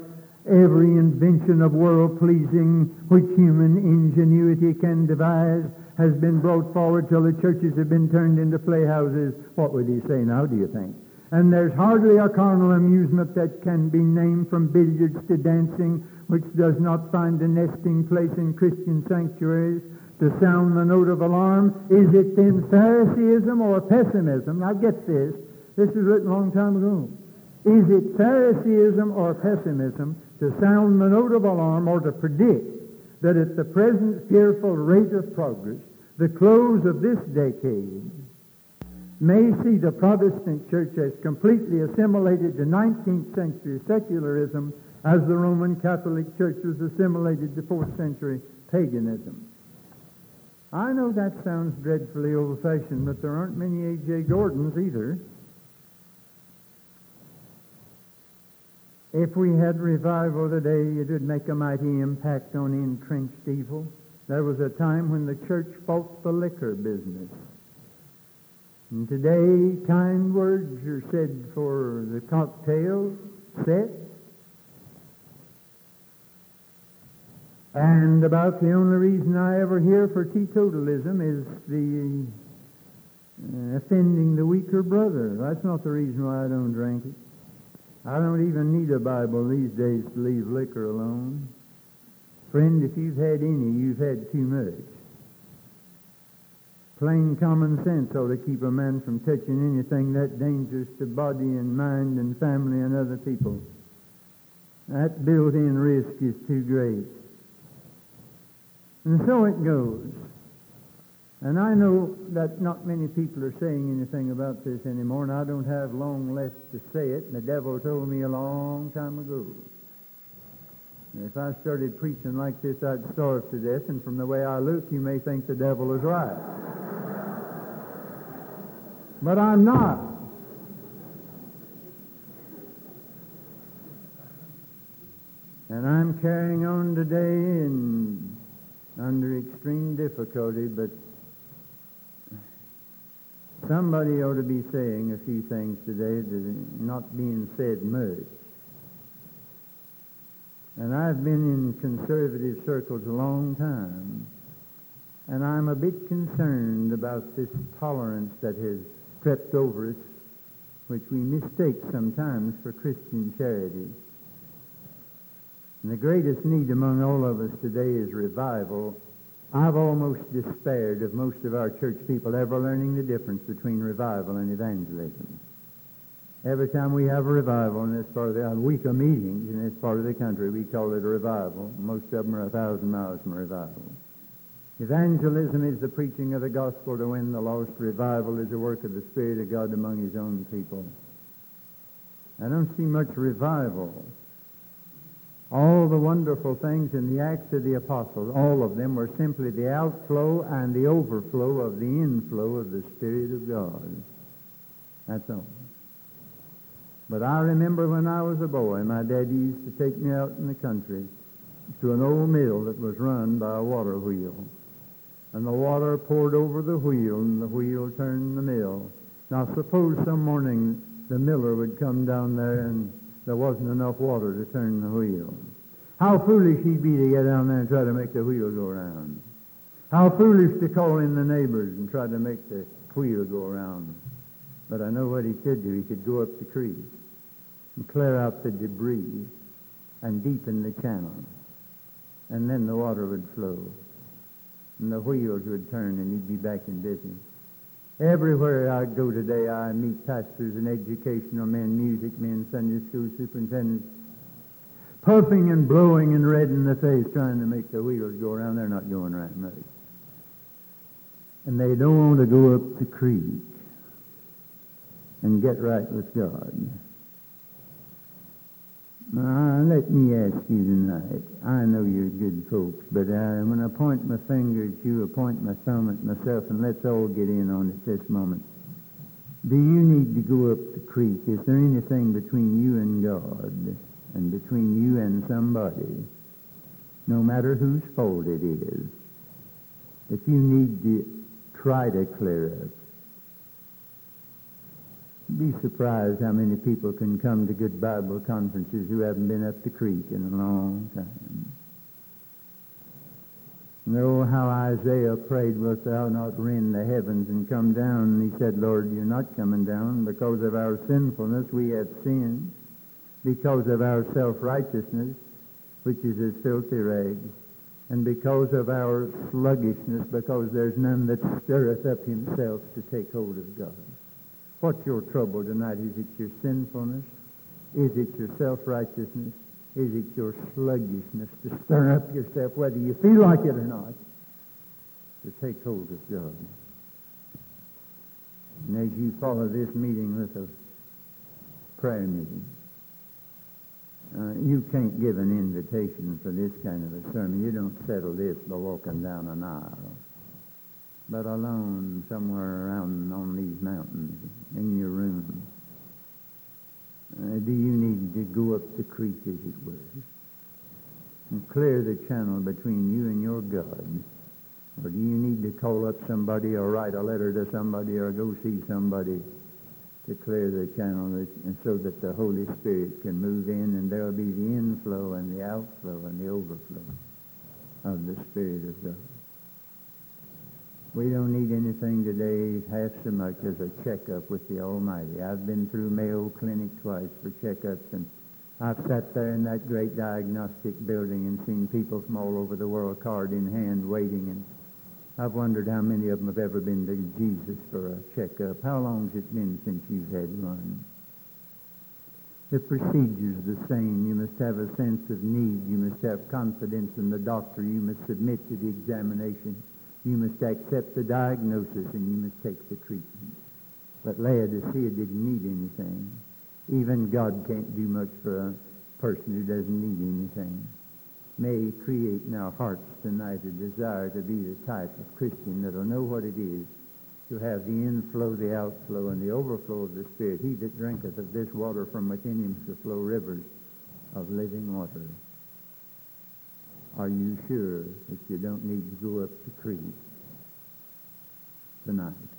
every 0.46 0.96
invention 0.96 1.62
of 1.62 1.72
world-pleasing 1.72 2.84
which 3.08 3.24
human 3.36 3.76
ingenuity 3.78 4.74
can 4.78 5.06
devise 5.06 5.64
has 5.98 6.14
been 6.14 6.40
brought 6.40 6.72
forward 6.72 7.08
till 7.08 7.22
the 7.22 7.36
churches 7.40 7.76
have 7.76 7.88
been 7.88 8.10
turned 8.10 8.38
into 8.38 8.58
playhouses. 8.58 9.34
What 9.54 9.72
would 9.72 9.88
he 9.88 10.00
say 10.08 10.24
now, 10.24 10.46
do 10.46 10.56
you 10.56 10.68
think? 10.68 10.96
And 11.32 11.52
there's 11.52 11.72
hardly 11.74 12.16
a 12.16 12.28
carnal 12.28 12.72
amusement 12.72 13.34
that 13.34 13.62
can 13.62 13.88
be 13.88 13.98
named 13.98 14.50
from 14.50 14.66
billiards 14.66 15.16
to 15.28 15.36
dancing 15.36 16.06
which 16.26 16.44
does 16.56 16.78
not 16.80 17.10
find 17.12 17.40
a 17.42 17.48
nesting 17.48 18.06
place 18.06 18.30
in 18.36 18.54
Christian 18.54 19.04
sanctuaries 19.08 19.82
to 20.20 20.30
sound 20.40 20.76
the 20.76 20.84
note 20.84 21.08
of 21.08 21.22
alarm. 21.22 21.86
Is 21.90 22.12
it 22.14 22.36
then 22.36 22.66
Phariseeism 22.70 23.60
or 23.60 23.80
pessimism? 23.80 24.60
Now 24.60 24.72
get 24.72 25.06
this. 25.06 25.34
This 25.76 25.88
was 25.94 26.04
written 26.04 26.28
a 26.28 26.32
long 26.32 26.52
time 26.52 26.76
ago. 26.76 27.08
Is 27.64 27.88
it 27.90 28.16
Phariseeism 28.16 29.12
or 29.12 29.34
pessimism 29.34 30.20
to 30.38 30.54
sound 30.60 31.00
the 31.00 31.08
note 31.08 31.32
of 31.32 31.44
alarm 31.44 31.88
or 31.88 32.00
to 32.00 32.12
predict 32.12 32.79
that 33.20 33.36
at 33.36 33.56
the 33.56 33.64
present 33.64 34.28
fearful 34.28 34.76
rate 34.76 35.12
of 35.12 35.34
progress, 35.34 35.78
the 36.16 36.28
close 36.28 36.84
of 36.84 37.00
this 37.00 37.18
decade 37.34 38.10
may 39.20 39.52
see 39.62 39.76
the 39.76 39.92
Protestant 39.92 40.68
church 40.70 40.96
as 40.96 41.12
completely 41.22 41.80
assimilated 41.80 42.56
to 42.56 42.64
19th 42.64 43.34
century 43.34 43.80
secularism 43.86 44.72
as 45.04 45.20
the 45.26 45.36
Roman 45.36 45.76
Catholic 45.80 46.26
Church 46.38 46.56
was 46.64 46.80
assimilated 46.80 47.54
to 47.54 47.62
4th 47.62 47.96
century 47.96 48.40
paganism. 48.70 49.46
I 50.72 50.92
know 50.92 51.10
that 51.12 51.32
sounds 51.42 51.82
dreadfully 51.82 52.34
old-fashioned, 52.34 53.04
but 53.04 53.20
there 53.20 53.34
aren't 53.34 53.56
many 53.56 53.94
A.J. 53.94 54.22
Gordons 54.28 54.78
either. 54.78 55.18
If 59.12 59.34
we 59.36 59.56
had 59.56 59.80
revival 59.80 60.48
today, 60.48 61.00
it 61.00 61.10
would 61.10 61.22
make 61.22 61.48
a 61.48 61.54
mighty 61.54 62.00
impact 62.00 62.54
on 62.54 62.72
entrenched 62.72 63.48
evil. 63.48 63.86
There 64.28 64.44
was 64.44 64.60
a 64.60 64.68
time 64.68 65.10
when 65.10 65.26
the 65.26 65.34
church 65.48 65.66
fought 65.84 66.22
the 66.22 66.30
liquor 66.30 66.76
business. 66.76 67.28
And 68.92 69.08
today, 69.08 69.84
kind 69.86 70.32
words 70.32 70.86
are 70.86 71.02
said 71.10 71.50
for 71.54 72.06
the 72.08 72.20
cocktail 72.20 73.16
set. 73.64 73.88
And 77.74 78.22
about 78.22 78.60
the 78.60 78.72
only 78.72 78.96
reason 78.96 79.36
I 79.36 79.60
ever 79.60 79.80
hear 79.80 80.06
for 80.08 80.24
teetotalism 80.24 81.20
is 81.22 81.46
the 81.66 82.26
uh, 83.42 83.76
offending 83.76 84.36
the 84.36 84.46
weaker 84.46 84.82
brother. 84.82 85.36
That's 85.36 85.64
not 85.64 85.82
the 85.82 85.90
reason 85.90 86.24
why 86.24 86.44
I 86.44 86.48
don't 86.48 86.72
drink 86.72 87.04
it. 87.06 87.29
I 88.04 88.16
don't 88.16 88.48
even 88.48 88.80
need 88.80 88.90
a 88.90 88.98
Bible 88.98 89.48
these 89.48 89.70
days 89.70 90.04
to 90.14 90.20
leave 90.20 90.46
liquor 90.46 90.88
alone. 90.88 91.48
Friend, 92.50 92.82
if 92.82 92.96
you've 92.96 93.16
had 93.16 93.42
any, 93.42 93.70
you've 93.72 93.98
had 93.98 94.32
too 94.32 94.38
much. 94.38 94.84
Plain 96.98 97.36
common 97.36 97.82
sense 97.84 98.14
ought 98.14 98.28
to 98.28 98.36
keep 98.36 98.62
a 98.62 98.70
man 98.70 99.00
from 99.00 99.20
touching 99.20 99.74
anything 99.74 100.12
that 100.12 100.38
dangerous 100.38 100.88
to 100.98 101.06
body 101.06 101.38
and 101.44 101.76
mind 101.76 102.18
and 102.18 102.38
family 102.38 102.80
and 102.80 102.94
other 102.94 103.16
people. 103.16 103.60
That 104.88 105.24
built-in 105.24 105.78
risk 105.78 106.20
is 106.20 106.34
too 106.46 106.62
great. 106.62 107.06
And 109.04 109.26
so 109.26 109.44
it 109.44 109.64
goes. 109.64 110.06
And 111.42 111.58
I 111.58 111.72
know 111.72 112.14
that 112.30 112.60
not 112.60 112.86
many 112.86 113.08
people 113.08 113.42
are 113.44 113.54
saying 113.58 113.96
anything 113.96 114.30
about 114.30 114.62
this 114.62 114.84
anymore, 114.84 115.22
and 115.22 115.32
I 115.32 115.44
don't 115.44 115.64
have 115.64 115.94
long 115.94 116.34
left 116.34 116.54
to 116.72 116.80
say 116.92 117.08
it. 117.08 117.24
And 117.24 117.34
the 117.34 117.40
devil 117.40 117.80
told 117.80 118.08
me 118.08 118.22
a 118.22 118.28
long 118.28 118.92
time 118.92 119.18
ago. 119.18 119.46
If 121.24 121.36
I 121.38 121.52
started 121.62 121.98
preaching 121.98 122.36
like 122.36 122.60
this, 122.60 122.76
I'd 122.82 123.10
starve 123.14 123.50
to 123.50 123.56
death, 123.56 123.88
and 123.88 124.04
from 124.04 124.18
the 124.18 124.26
way 124.26 124.44
I 124.44 124.58
look, 124.58 124.84
you 124.92 125.00
may 125.00 125.18
think 125.18 125.46
the 125.46 125.54
devil 125.54 125.94
is 125.94 126.02
right. 126.02 126.36
but 129.22 129.38
I'm 129.38 129.64
not. 129.64 129.98
And 135.70 135.86
I'm 135.86 136.18
carrying 136.20 136.66
on 136.66 136.94
today 136.94 137.64
and 137.64 138.36
under 138.98 139.38
extreme 139.38 139.96
difficulty, 139.96 140.66
but 140.66 140.90
Somebody 143.68 144.22
ought 144.22 144.34
to 144.34 144.42
be 144.42 144.62
saying 144.72 145.12
a 145.12 145.18
few 145.24 145.42
things 145.42 145.78
today 145.84 146.26
that 146.28 146.34
are 146.34 146.82
not 146.82 147.16
being 147.16 147.48
said 147.56 147.82
much. 147.82 148.26
And 150.76 150.94
I've 150.94 151.22
been 151.22 151.34
in 151.34 151.74
conservative 151.80 152.64
circles 152.64 153.06
a 153.06 153.12
long 153.12 153.54
time, 153.56 154.26
and 155.28 155.44
I'm 155.44 155.68
a 155.68 155.74
bit 155.74 156.08
concerned 156.08 156.92
about 156.92 157.36
this 157.36 157.48
tolerance 157.78 158.32
that 158.40 158.56
has 158.56 158.78
crept 159.20 159.54
over 159.54 159.90
us, 159.90 159.96
which 160.88 161.02
we 161.10 161.18
mistake 161.18 161.76
sometimes 161.92 162.54
for 162.62 162.72
Christian 162.72 163.34
charity. 163.36 163.90
And 165.82 165.92
the 165.92 165.96
greatest 165.96 166.44
need 166.44 166.70
among 166.70 167.02
all 167.02 167.24
of 167.24 167.40
us 167.40 167.56
today 167.60 167.98
is 168.00 168.12
revival 168.12 169.00
I've 169.52 169.74
almost 169.74 170.32
despaired 170.32 171.02
of 171.02 171.12
most 171.12 171.44
of 171.44 171.54
our 171.54 171.70
church 171.70 171.96
people 172.06 172.36
ever 172.36 172.60
learning 172.60 172.94
the 172.94 173.02
difference 173.02 173.42
between 173.42 173.80
revival 173.80 174.36
and 174.36 174.52
evangelism. 174.52 175.40
Every 176.44 176.68
time 176.68 176.94
we 176.94 177.06
have 177.06 177.26
a 177.26 177.30
revival 177.30 177.82
in 177.84 177.94
this 177.94 178.06
part 178.14 178.28
of 178.28 178.34
the 178.36 178.46
a 178.46 178.54
week 178.54 178.84
of 178.84 178.94
meetings 178.94 179.50
in 179.50 179.62
this 179.62 179.78
part 179.80 179.98
of 179.98 180.04
the 180.04 180.14
country, 180.14 180.50
we 180.50 180.64
call 180.64 180.92
it 180.94 180.98
a 180.98 181.00
revival. 181.00 181.72
Most 181.78 182.04
of 182.04 182.24
them 182.26 182.34
are 182.36 182.46
a 182.46 182.50
thousand 182.50 182.90
miles 182.90 183.20
from 183.22 183.34
revival. 183.34 183.82
Evangelism 184.78 185.68
is 185.68 185.80
the 185.80 185.88
preaching 185.88 186.32
of 186.32 186.40
the 186.42 186.48
gospel 186.48 186.96
to 186.96 187.08
win 187.08 187.32
the 187.32 187.40
lost. 187.40 187.72
Revival 187.76 188.38
is 188.38 188.48
the 188.48 188.58
work 188.58 188.84
of 188.84 188.94
the 188.94 189.02
Spirit 189.10 189.38
of 189.38 189.50
God 189.50 189.74
among 189.74 189.98
His 189.98 190.16
own 190.16 190.46
people. 190.50 190.86
I 192.42 192.48
don't 192.48 192.74
see 192.76 192.84
much 192.84 193.08
revival 193.16 194.04
all 195.52 195.88
the 195.88 195.98
wonderful 195.98 196.54
things 196.54 196.94
in 196.94 197.14
the 197.14 197.22
Acts 197.22 197.52
of 197.52 197.64
the 197.64 197.74
Apostles, 197.74 198.34
all 198.36 198.62
of 198.62 198.76
them 198.76 198.94
were 198.94 199.10
simply 199.16 199.50
the 199.50 199.72
outflow 199.72 200.42
and 200.42 200.72
the 200.72 200.86
overflow 200.86 201.60
of 201.60 201.80
the 201.80 201.86
inflow 201.86 202.56
of 202.56 202.70
the 202.70 202.82
Spirit 202.96 203.32
of 203.32 203.48
God. 203.48 204.02
That's 205.08 205.28
all. 205.28 205.44
But 207.08 207.24
I 207.24 207.40
remember 207.40 207.88
when 207.88 208.06
I 208.06 208.22
was 208.22 208.40
a 208.40 208.46
boy, 208.46 208.84
my 208.84 209.02
daddy 209.02 209.34
used 209.34 209.64
to 209.64 209.84
take 209.84 209.98
me 209.98 210.12
out 210.12 210.30
in 210.38 210.46
the 210.46 210.54
country 210.54 211.04
to 211.80 211.92
an 211.92 212.02
old 212.02 212.28
mill 212.30 212.64
that 212.64 212.78
was 212.78 212.96
run 212.98 213.40
by 213.40 213.56
a 213.56 213.62
water 213.62 213.98
wheel. 213.98 214.34
And 215.32 215.44
the 215.44 215.50
water 215.50 215.98
poured 215.98 216.34
over 216.34 216.62
the 216.62 216.78
wheel, 216.78 217.16
and 217.16 217.42
the 217.42 217.48
wheel 217.48 217.90
turned 217.96 218.38
the 218.38 218.42
mill. 218.42 218.90
Now 219.30 219.48
suppose 219.54 219.96
some 220.04 220.24
morning 220.24 220.80
the 221.08 221.18
miller 221.18 221.56
would 221.56 221.78
come 221.80 222.06
down 222.06 222.36
there 222.36 222.66
and 222.66 222.92
there 223.30 223.36
wasn't 223.36 223.70
enough 223.70 224.00
water 224.00 224.34
to 224.34 224.44
turn 224.50 224.80
the 224.80 224.88
wheel. 224.88 225.32
How 226.00 226.18
foolish 226.18 226.64
he'd 226.64 226.82
be 226.82 226.96
to 226.96 227.10
get 227.10 227.22
down 227.22 227.46
there 227.46 227.60
and 227.60 227.68
try 227.68 227.84
to 227.84 227.92
make 227.92 228.12
the 228.12 228.24
wheel 228.24 228.50
go 228.50 228.66
around. 228.66 229.22
How 229.92 230.10
foolish 230.10 230.58
to 230.58 230.68
call 230.68 230.98
in 230.98 231.14
the 231.14 231.22
neighbors 231.22 231.78
and 231.78 231.88
try 231.88 232.08
to 232.08 232.18
make 232.18 232.48
the 232.48 232.66
wheel 232.96 233.24
go 233.24 233.46
around. 233.46 233.94
But 234.68 234.82
I 234.82 234.90
know 234.90 235.06
what 235.06 235.24
he 235.24 235.34
could 235.34 235.62
do. 235.62 235.72
He 235.74 235.84
could 235.84 236.04
go 236.04 236.22
up 236.22 236.40
the 236.40 236.44
creek 236.44 236.74
and 237.76 237.86
clear 237.86 238.16
out 238.16 238.42
the 238.42 238.50
debris 238.50 239.28
and 240.02 240.24
deepen 240.24 240.64
the 240.64 240.82
channel. 240.82 241.14
And 242.30 242.50
then 242.50 242.66
the 242.66 242.74
water 242.74 243.06
would 243.06 243.28
flow. 243.36 243.58
And 244.80 244.90
the 244.90 245.00
wheels 245.00 245.42
would 245.44 245.70
turn 245.70 246.00
and 246.00 246.10
he'd 246.10 246.26
be 246.26 246.48
back 246.48 246.66
in 246.66 246.80
business. 246.80 247.22
Everywhere 248.00 248.72
I 248.72 248.86
go 248.86 249.10
today, 249.10 249.50
I 249.50 249.72
meet 249.72 250.06
pastors 250.06 250.56
and 250.56 250.66
educational 250.66 251.44
men, 251.44 251.76
music 251.76 252.18
men, 252.18 252.46
Sunday 252.50 252.86
school 252.88 253.10
superintendents, 253.18 253.86
puffing 255.02 255.50
and 255.50 255.68
blowing 255.68 256.14
and 256.14 256.26
red 256.26 256.48
in 256.48 256.64
the 256.64 256.74
face, 256.76 257.12
trying 257.12 257.40
to 257.40 257.46
make 257.46 257.70
the 257.70 257.82
wheels 257.82 258.14
go 258.14 258.32
around. 258.32 258.56
They're 258.56 258.68
not 258.68 258.88
going 258.88 259.14
right 259.14 259.36
much. 259.36 259.52
And 261.44 261.60
they 261.60 261.74
don't 261.74 262.16
want 262.16 262.20
to 262.20 262.26
go 262.26 262.54
up 262.54 262.78
the 262.78 262.86
creek 262.86 263.42
and 265.20 265.42
get 265.42 265.58
right 265.58 265.90
with 265.92 266.14
God. 266.14 266.56
Uh, 269.10 269.66
let 269.66 269.90
me 269.90 270.14
ask 270.14 270.38
you 270.48 270.62
tonight. 270.62 271.22
I 271.44 271.66
know 271.66 271.82
you're 271.82 272.14
good 272.14 272.46
folks, 272.48 272.86
but 272.92 273.10
uh, 273.10 273.42
when 273.42 273.58
I 273.58 273.66
point 273.66 274.06
my 274.06 274.18
finger 274.28 274.70
at 274.70 274.86
you, 274.86 275.02
I 275.02 275.12
point 275.12 275.42
my 275.42 275.54
thumb 275.64 275.90
at 275.90 276.04
myself, 276.04 276.44
and 276.48 276.62
let's 276.62 276.84
all 276.84 277.08
get 277.08 277.26
in 277.26 277.50
on 277.50 277.70
it 277.70 277.84
this 277.84 278.08
moment. 278.08 278.44
Do 279.48 279.56
you 279.56 279.82
need 279.82 280.14
to 280.14 280.20
go 280.22 280.52
up 280.52 280.74
the 280.74 280.80
creek? 280.86 281.18
Is 281.26 281.44
there 281.44 281.56
anything 281.56 282.12
between 282.12 282.62
you 282.62 282.78
and 282.78 283.02
God 283.02 283.76
and 284.14 284.30
between 284.30 284.80
you 284.80 285.00
and 285.00 285.26
somebody, 285.26 286.06
no 287.08 287.20
matter 287.20 287.56
whose 287.56 287.82
fault 287.96 288.28
it 288.28 288.44
is, 288.44 288.86
that 290.10 290.20
you 290.28 290.38
need 290.38 290.82
to 290.84 291.24
try 291.60 291.90
to 291.90 292.06
clear 292.06 292.52
up? 292.62 292.79
Be 295.38 295.52
surprised 295.60 296.20
how 296.22 296.32
many 296.32 296.56
people 296.56 296.92
can 296.92 297.18
come 297.18 297.46
to 297.46 297.52
good 297.52 297.80
Bible 297.80 298.20
conferences 298.20 298.88
who 298.88 299.00
haven't 299.00 299.28
been 299.28 299.46
up 299.46 299.62
the 299.62 299.70
creek 299.70 300.04
in 300.10 300.22
a 300.32 300.36
long 300.36 300.90
time. 300.94 301.46
Know 303.86 304.24
how 304.24 304.48
Isaiah 304.48 305.16
prayed, 305.16 305.56
Wilt 305.56 305.84
thou 305.84 306.08
not 306.08 306.38
rend 306.38 306.74
the 306.74 306.84
heavens 306.84 307.28
and 307.28 307.48
come 307.48 307.72
down? 307.72 308.02
And 308.02 308.32
he 308.32 308.38
said, 308.38 308.58
Lord, 308.58 308.92
you're 308.92 309.04
not 309.04 309.34
coming 309.36 309.64
down. 309.64 310.04
Because 310.04 310.42
of 310.42 310.54
our 310.54 310.78
sinfulness, 310.86 311.50
we 311.52 311.70
have 311.70 311.88
sinned. 312.04 312.52
Because 313.24 313.66
of 313.66 313.82
our 313.82 314.06
self-righteousness, 314.14 315.16
which 315.82 315.98
is 316.04 316.20
as 316.20 316.42
filthy 316.42 316.76
rags. 316.76 317.30
And 317.88 318.04
because 318.04 318.52
of 318.52 318.68
our 318.68 319.10
sluggishness, 319.32 320.06
because 320.06 320.52
there's 320.52 320.76
none 320.78 321.06
that 321.08 321.18
stirreth 321.44 321.84
up 321.84 322.04
himself 322.06 322.60
to 322.74 322.82
take 322.92 323.10
hold 323.12 323.38
of 323.38 323.58
God. 323.58 323.74
What's 324.60 324.84
your 324.84 325.00
trouble 325.00 325.42
tonight? 325.42 325.78
Is 325.78 325.96
it 325.96 326.06
your 326.18 326.30
sinfulness? 326.42 327.04
Is 327.74 327.96
it 327.96 328.08
your 328.18 328.28
self-righteousness? 328.36 329.32
Is 329.76 329.94
it 329.94 330.04
your 330.16 330.34
sluggishness 330.54 331.28
to 331.44 331.58
stir 331.64 331.96
up 331.96 332.14
yourself, 332.14 332.56
whether 332.56 332.76
you 332.76 332.92
feel 332.94 333.22
like 333.22 333.40
it 333.40 333.54
or 333.54 333.64
not, 333.64 333.94
to 335.24 335.32
take 335.40 335.62
hold 335.64 335.88
of 335.90 336.10
God? 336.10 336.36
And 338.68 338.76
as 338.76 338.98
you 338.98 339.14
follow 339.18 339.48
this 339.48 339.74
meeting 339.74 340.20
with 340.20 340.36
a 340.36 340.46
prayer 341.80 342.00
meeting, 342.00 342.44
uh, 344.18 344.34
you 344.44 344.60
can't 344.72 345.00
give 345.00 345.16
an 345.16 345.30
invitation 345.30 346.18
for 346.22 346.32
this 346.32 346.52
kind 346.62 346.84
of 346.84 346.92
a 346.92 347.12
sermon. 347.12 347.42
You 347.42 347.52
don't 347.52 347.86
settle 347.86 348.12
this 348.12 348.36
by 348.38 348.56
walking 348.56 349.02
down 349.02 349.28
an 349.28 349.42
aisle 349.42 349.89
but 351.10 351.26
alone 351.26 352.04
somewhere 352.08 352.68
around 352.68 353.12
on 353.12 353.36
these 353.36 353.60
mountains 353.60 354.30
in 354.56 354.78
your 354.78 354.88
room? 354.88 355.42
Uh, 357.18 357.38
do 357.44 357.50
you 357.50 357.72
need 357.74 358.14
to 358.14 358.22
go 358.32 358.54
up 358.54 358.76
the 358.76 358.84
creek, 358.84 359.18
as 359.26 359.34
it 359.34 359.66
were, 359.66 360.02
and 361.30 361.48
clear 361.48 361.82
the 361.82 361.96
channel 362.06 362.38
between 362.38 362.94
you 362.96 363.08
and 363.08 363.20
your 363.20 363.42
God? 363.42 364.04
Or 364.84 364.90
do 364.90 364.96
you 364.96 365.18
need 365.18 365.42
to 365.42 365.58
call 365.58 365.88
up 365.88 365.96
somebody 366.06 366.54
or 366.54 366.70
write 366.70 366.94
a 366.94 367.02
letter 367.02 367.32
to 367.32 367.50
somebody 367.50 367.98
or 367.98 368.12
go 368.12 368.36
see 368.44 368.62
somebody 368.68 369.20
to 370.06 370.14
clear 370.14 370.50
the 370.50 370.68
channel 370.76 371.26
and 371.44 371.56
so 371.64 371.76
that 371.76 372.00
the 372.00 372.12
Holy 372.12 372.46
Spirit 372.60 373.02
can 373.02 373.20
move 373.20 373.48
in 373.48 373.74
and 373.76 373.90
there'll 373.90 374.12
be 374.12 374.30
the 374.30 374.46
inflow 374.46 375.14
and 375.14 375.36
the 375.36 375.44
outflow 375.44 376.06
and 376.06 376.20
the 376.20 376.28
overflow 376.28 376.82
of 377.84 378.06
the 378.06 378.14
Spirit 378.30 378.68
of 378.68 378.84
God? 378.84 379.19
We 380.92 381.08
don't 381.08 381.30
need 381.30 381.54
anything 381.54 382.02
today 382.02 382.66
half 382.68 382.90
so 383.04 383.12
much 383.12 383.36
as 383.44 383.60
a 383.60 383.70
checkup 383.84 384.28
with 384.28 384.48
the 384.48 384.60
Almighty. 384.60 385.22
I've 385.22 385.46
been 385.46 385.68
through 385.68 385.88
Mayo 385.90 386.30
Clinic 386.30 386.70
twice 386.82 387.08
for 387.22 387.30
checkups, 387.30 387.92
and 387.92 388.10
I've 388.60 388.76
sat 388.88 389.14
there 389.14 389.34
in 389.34 389.44
that 389.44 389.68
great 389.68 389.96
diagnostic 389.96 390.84
building 390.84 391.28
and 391.28 391.38
seen 391.46 391.68
people 391.68 392.02
from 392.02 392.16
all 392.16 392.36
over 392.36 392.56
the 392.56 392.66
world, 392.66 392.98
card 392.98 393.30
in 393.30 393.52
hand, 393.52 393.88
waiting, 393.88 394.34
and 394.34 394.44
I've 395.16 395.34
wondered 395.34 395.68
how 395.68 395.80
many 395.80 396.08
of 396.08 396.18
them 396.18 396.26
have 396.26 396.38
ever 396.38 396.60
been 396.60 396.86
to 396.86 396.96
Jesus 397.16 397.62
for 397.70 397.94
a 397.94 397.98
checkup. 398.16 398.60
How 398.62 398.80
long's 398.80 399.14
it 399.14 399.32
been 399.32 399.60
since 399.64 399.84
you've 399.88 400.10
had 400.10 400.42
one? 400.42 400.84
The 402.50 402.58
procedure's 402.58 403.44
the 403.46 403.56
same. 403.68 404.08
You 404.08 404.16
must 404.16 404.36
have 404.40 404.58
a 404.58 404.74
sense 404.74 405.08
of 405.08 405.22
need. 405.22 405.70
You 405.70 405.78
must 405.78 406.02
have 406.02 406.28
confidence 406.32 406.98
in 406.98 407.10
the 407.10 407.18
doctor. 407.18 407.62
You 407.62 407.80
must 407.80 408.04
submit 408.08 408.40
to 408.48 408.56
the 408.56 408.68
examination. 408.68 409.62
You 410.04 410.16
must 410.16 410.42
accept 410.42 410.94
the 410.94 411.04
diagnosis 411.04 411.86
and 411.92 412.08
you 412.08 412.16
must 412.24 412.42
take 412.42 412.68
the 412.68 412.76
treatment. 412.76 413.36
But 414.04 414.18
Laodicea 414.18 414.90
didn't 414.90 415.12
need 415.12 415.44
anything. 415.44 416.10
Even 416.68 417.10
God 417.10 417.44
can't 417.46 417.76
do 417.76 417.82
much 417.82 418.08
for 418.22 418.48
a 418.48 418.54
person 419.00 419.24
who 419.26 419.42
doesn't 419.42 419.68
need 419.68 420.00
anything. 420.00 420.66
May 421.36 421.72
create 421.84 422.22
in 422.26 422.34
our 422.34 422.52
hearts 422.52 422.84
tonight 423.02 423.40
a 423.44 423.50
desire 423.50 424.10
to 424.10 424.22
be 424.22 424.42
the 424.42 424.66
type 424.66 424.90
of 424.98 425.16
Christian 425.16 425.62
that 425.62 425.74
will 425.74 425.84
know 425.84 426.02
what 426.02 426.24
it 426.24 426.36
is 426.36 426.66
to 427.30 427.38
have 427.38 427.64
the 427.64 427.70
inflow, 427.70 428.34
the 428.34 428.56
outflow, 428.56 429.08
and 429.08 429.22
the 429.22 429.30
overflow 429.30 429.84
of 429.84 429.94
the 429.94 430.04
Spirit. 430.14 430.40
He 430.42 430.54
that 430.54 430.76
drinketh 430.76 431.16
of 431.16 431.32
this 431.32 431.52
water 431.54 431.86
from 431.86 432.08
within 432.08 432.42
him 432.42 432.62
shall 432.66 432.74
flow 432.76 433.00
rivers 433.00 433.44
of 434.14 434.30
living 434.30 434.76
water. 434.76 435.06
Are 436.98 437.08
you 437.08 437.38
sure 437.48 437.84
that 438.08 438.18
you 438.28 438.38
don't 438.38 438.64
need 438.64 438.90
to 438.90 439.06
go 439.06 439.24
up 439.24 439.30
the 439.44 439.50
creek 439.62 439.78
tonight? 441.86 442.29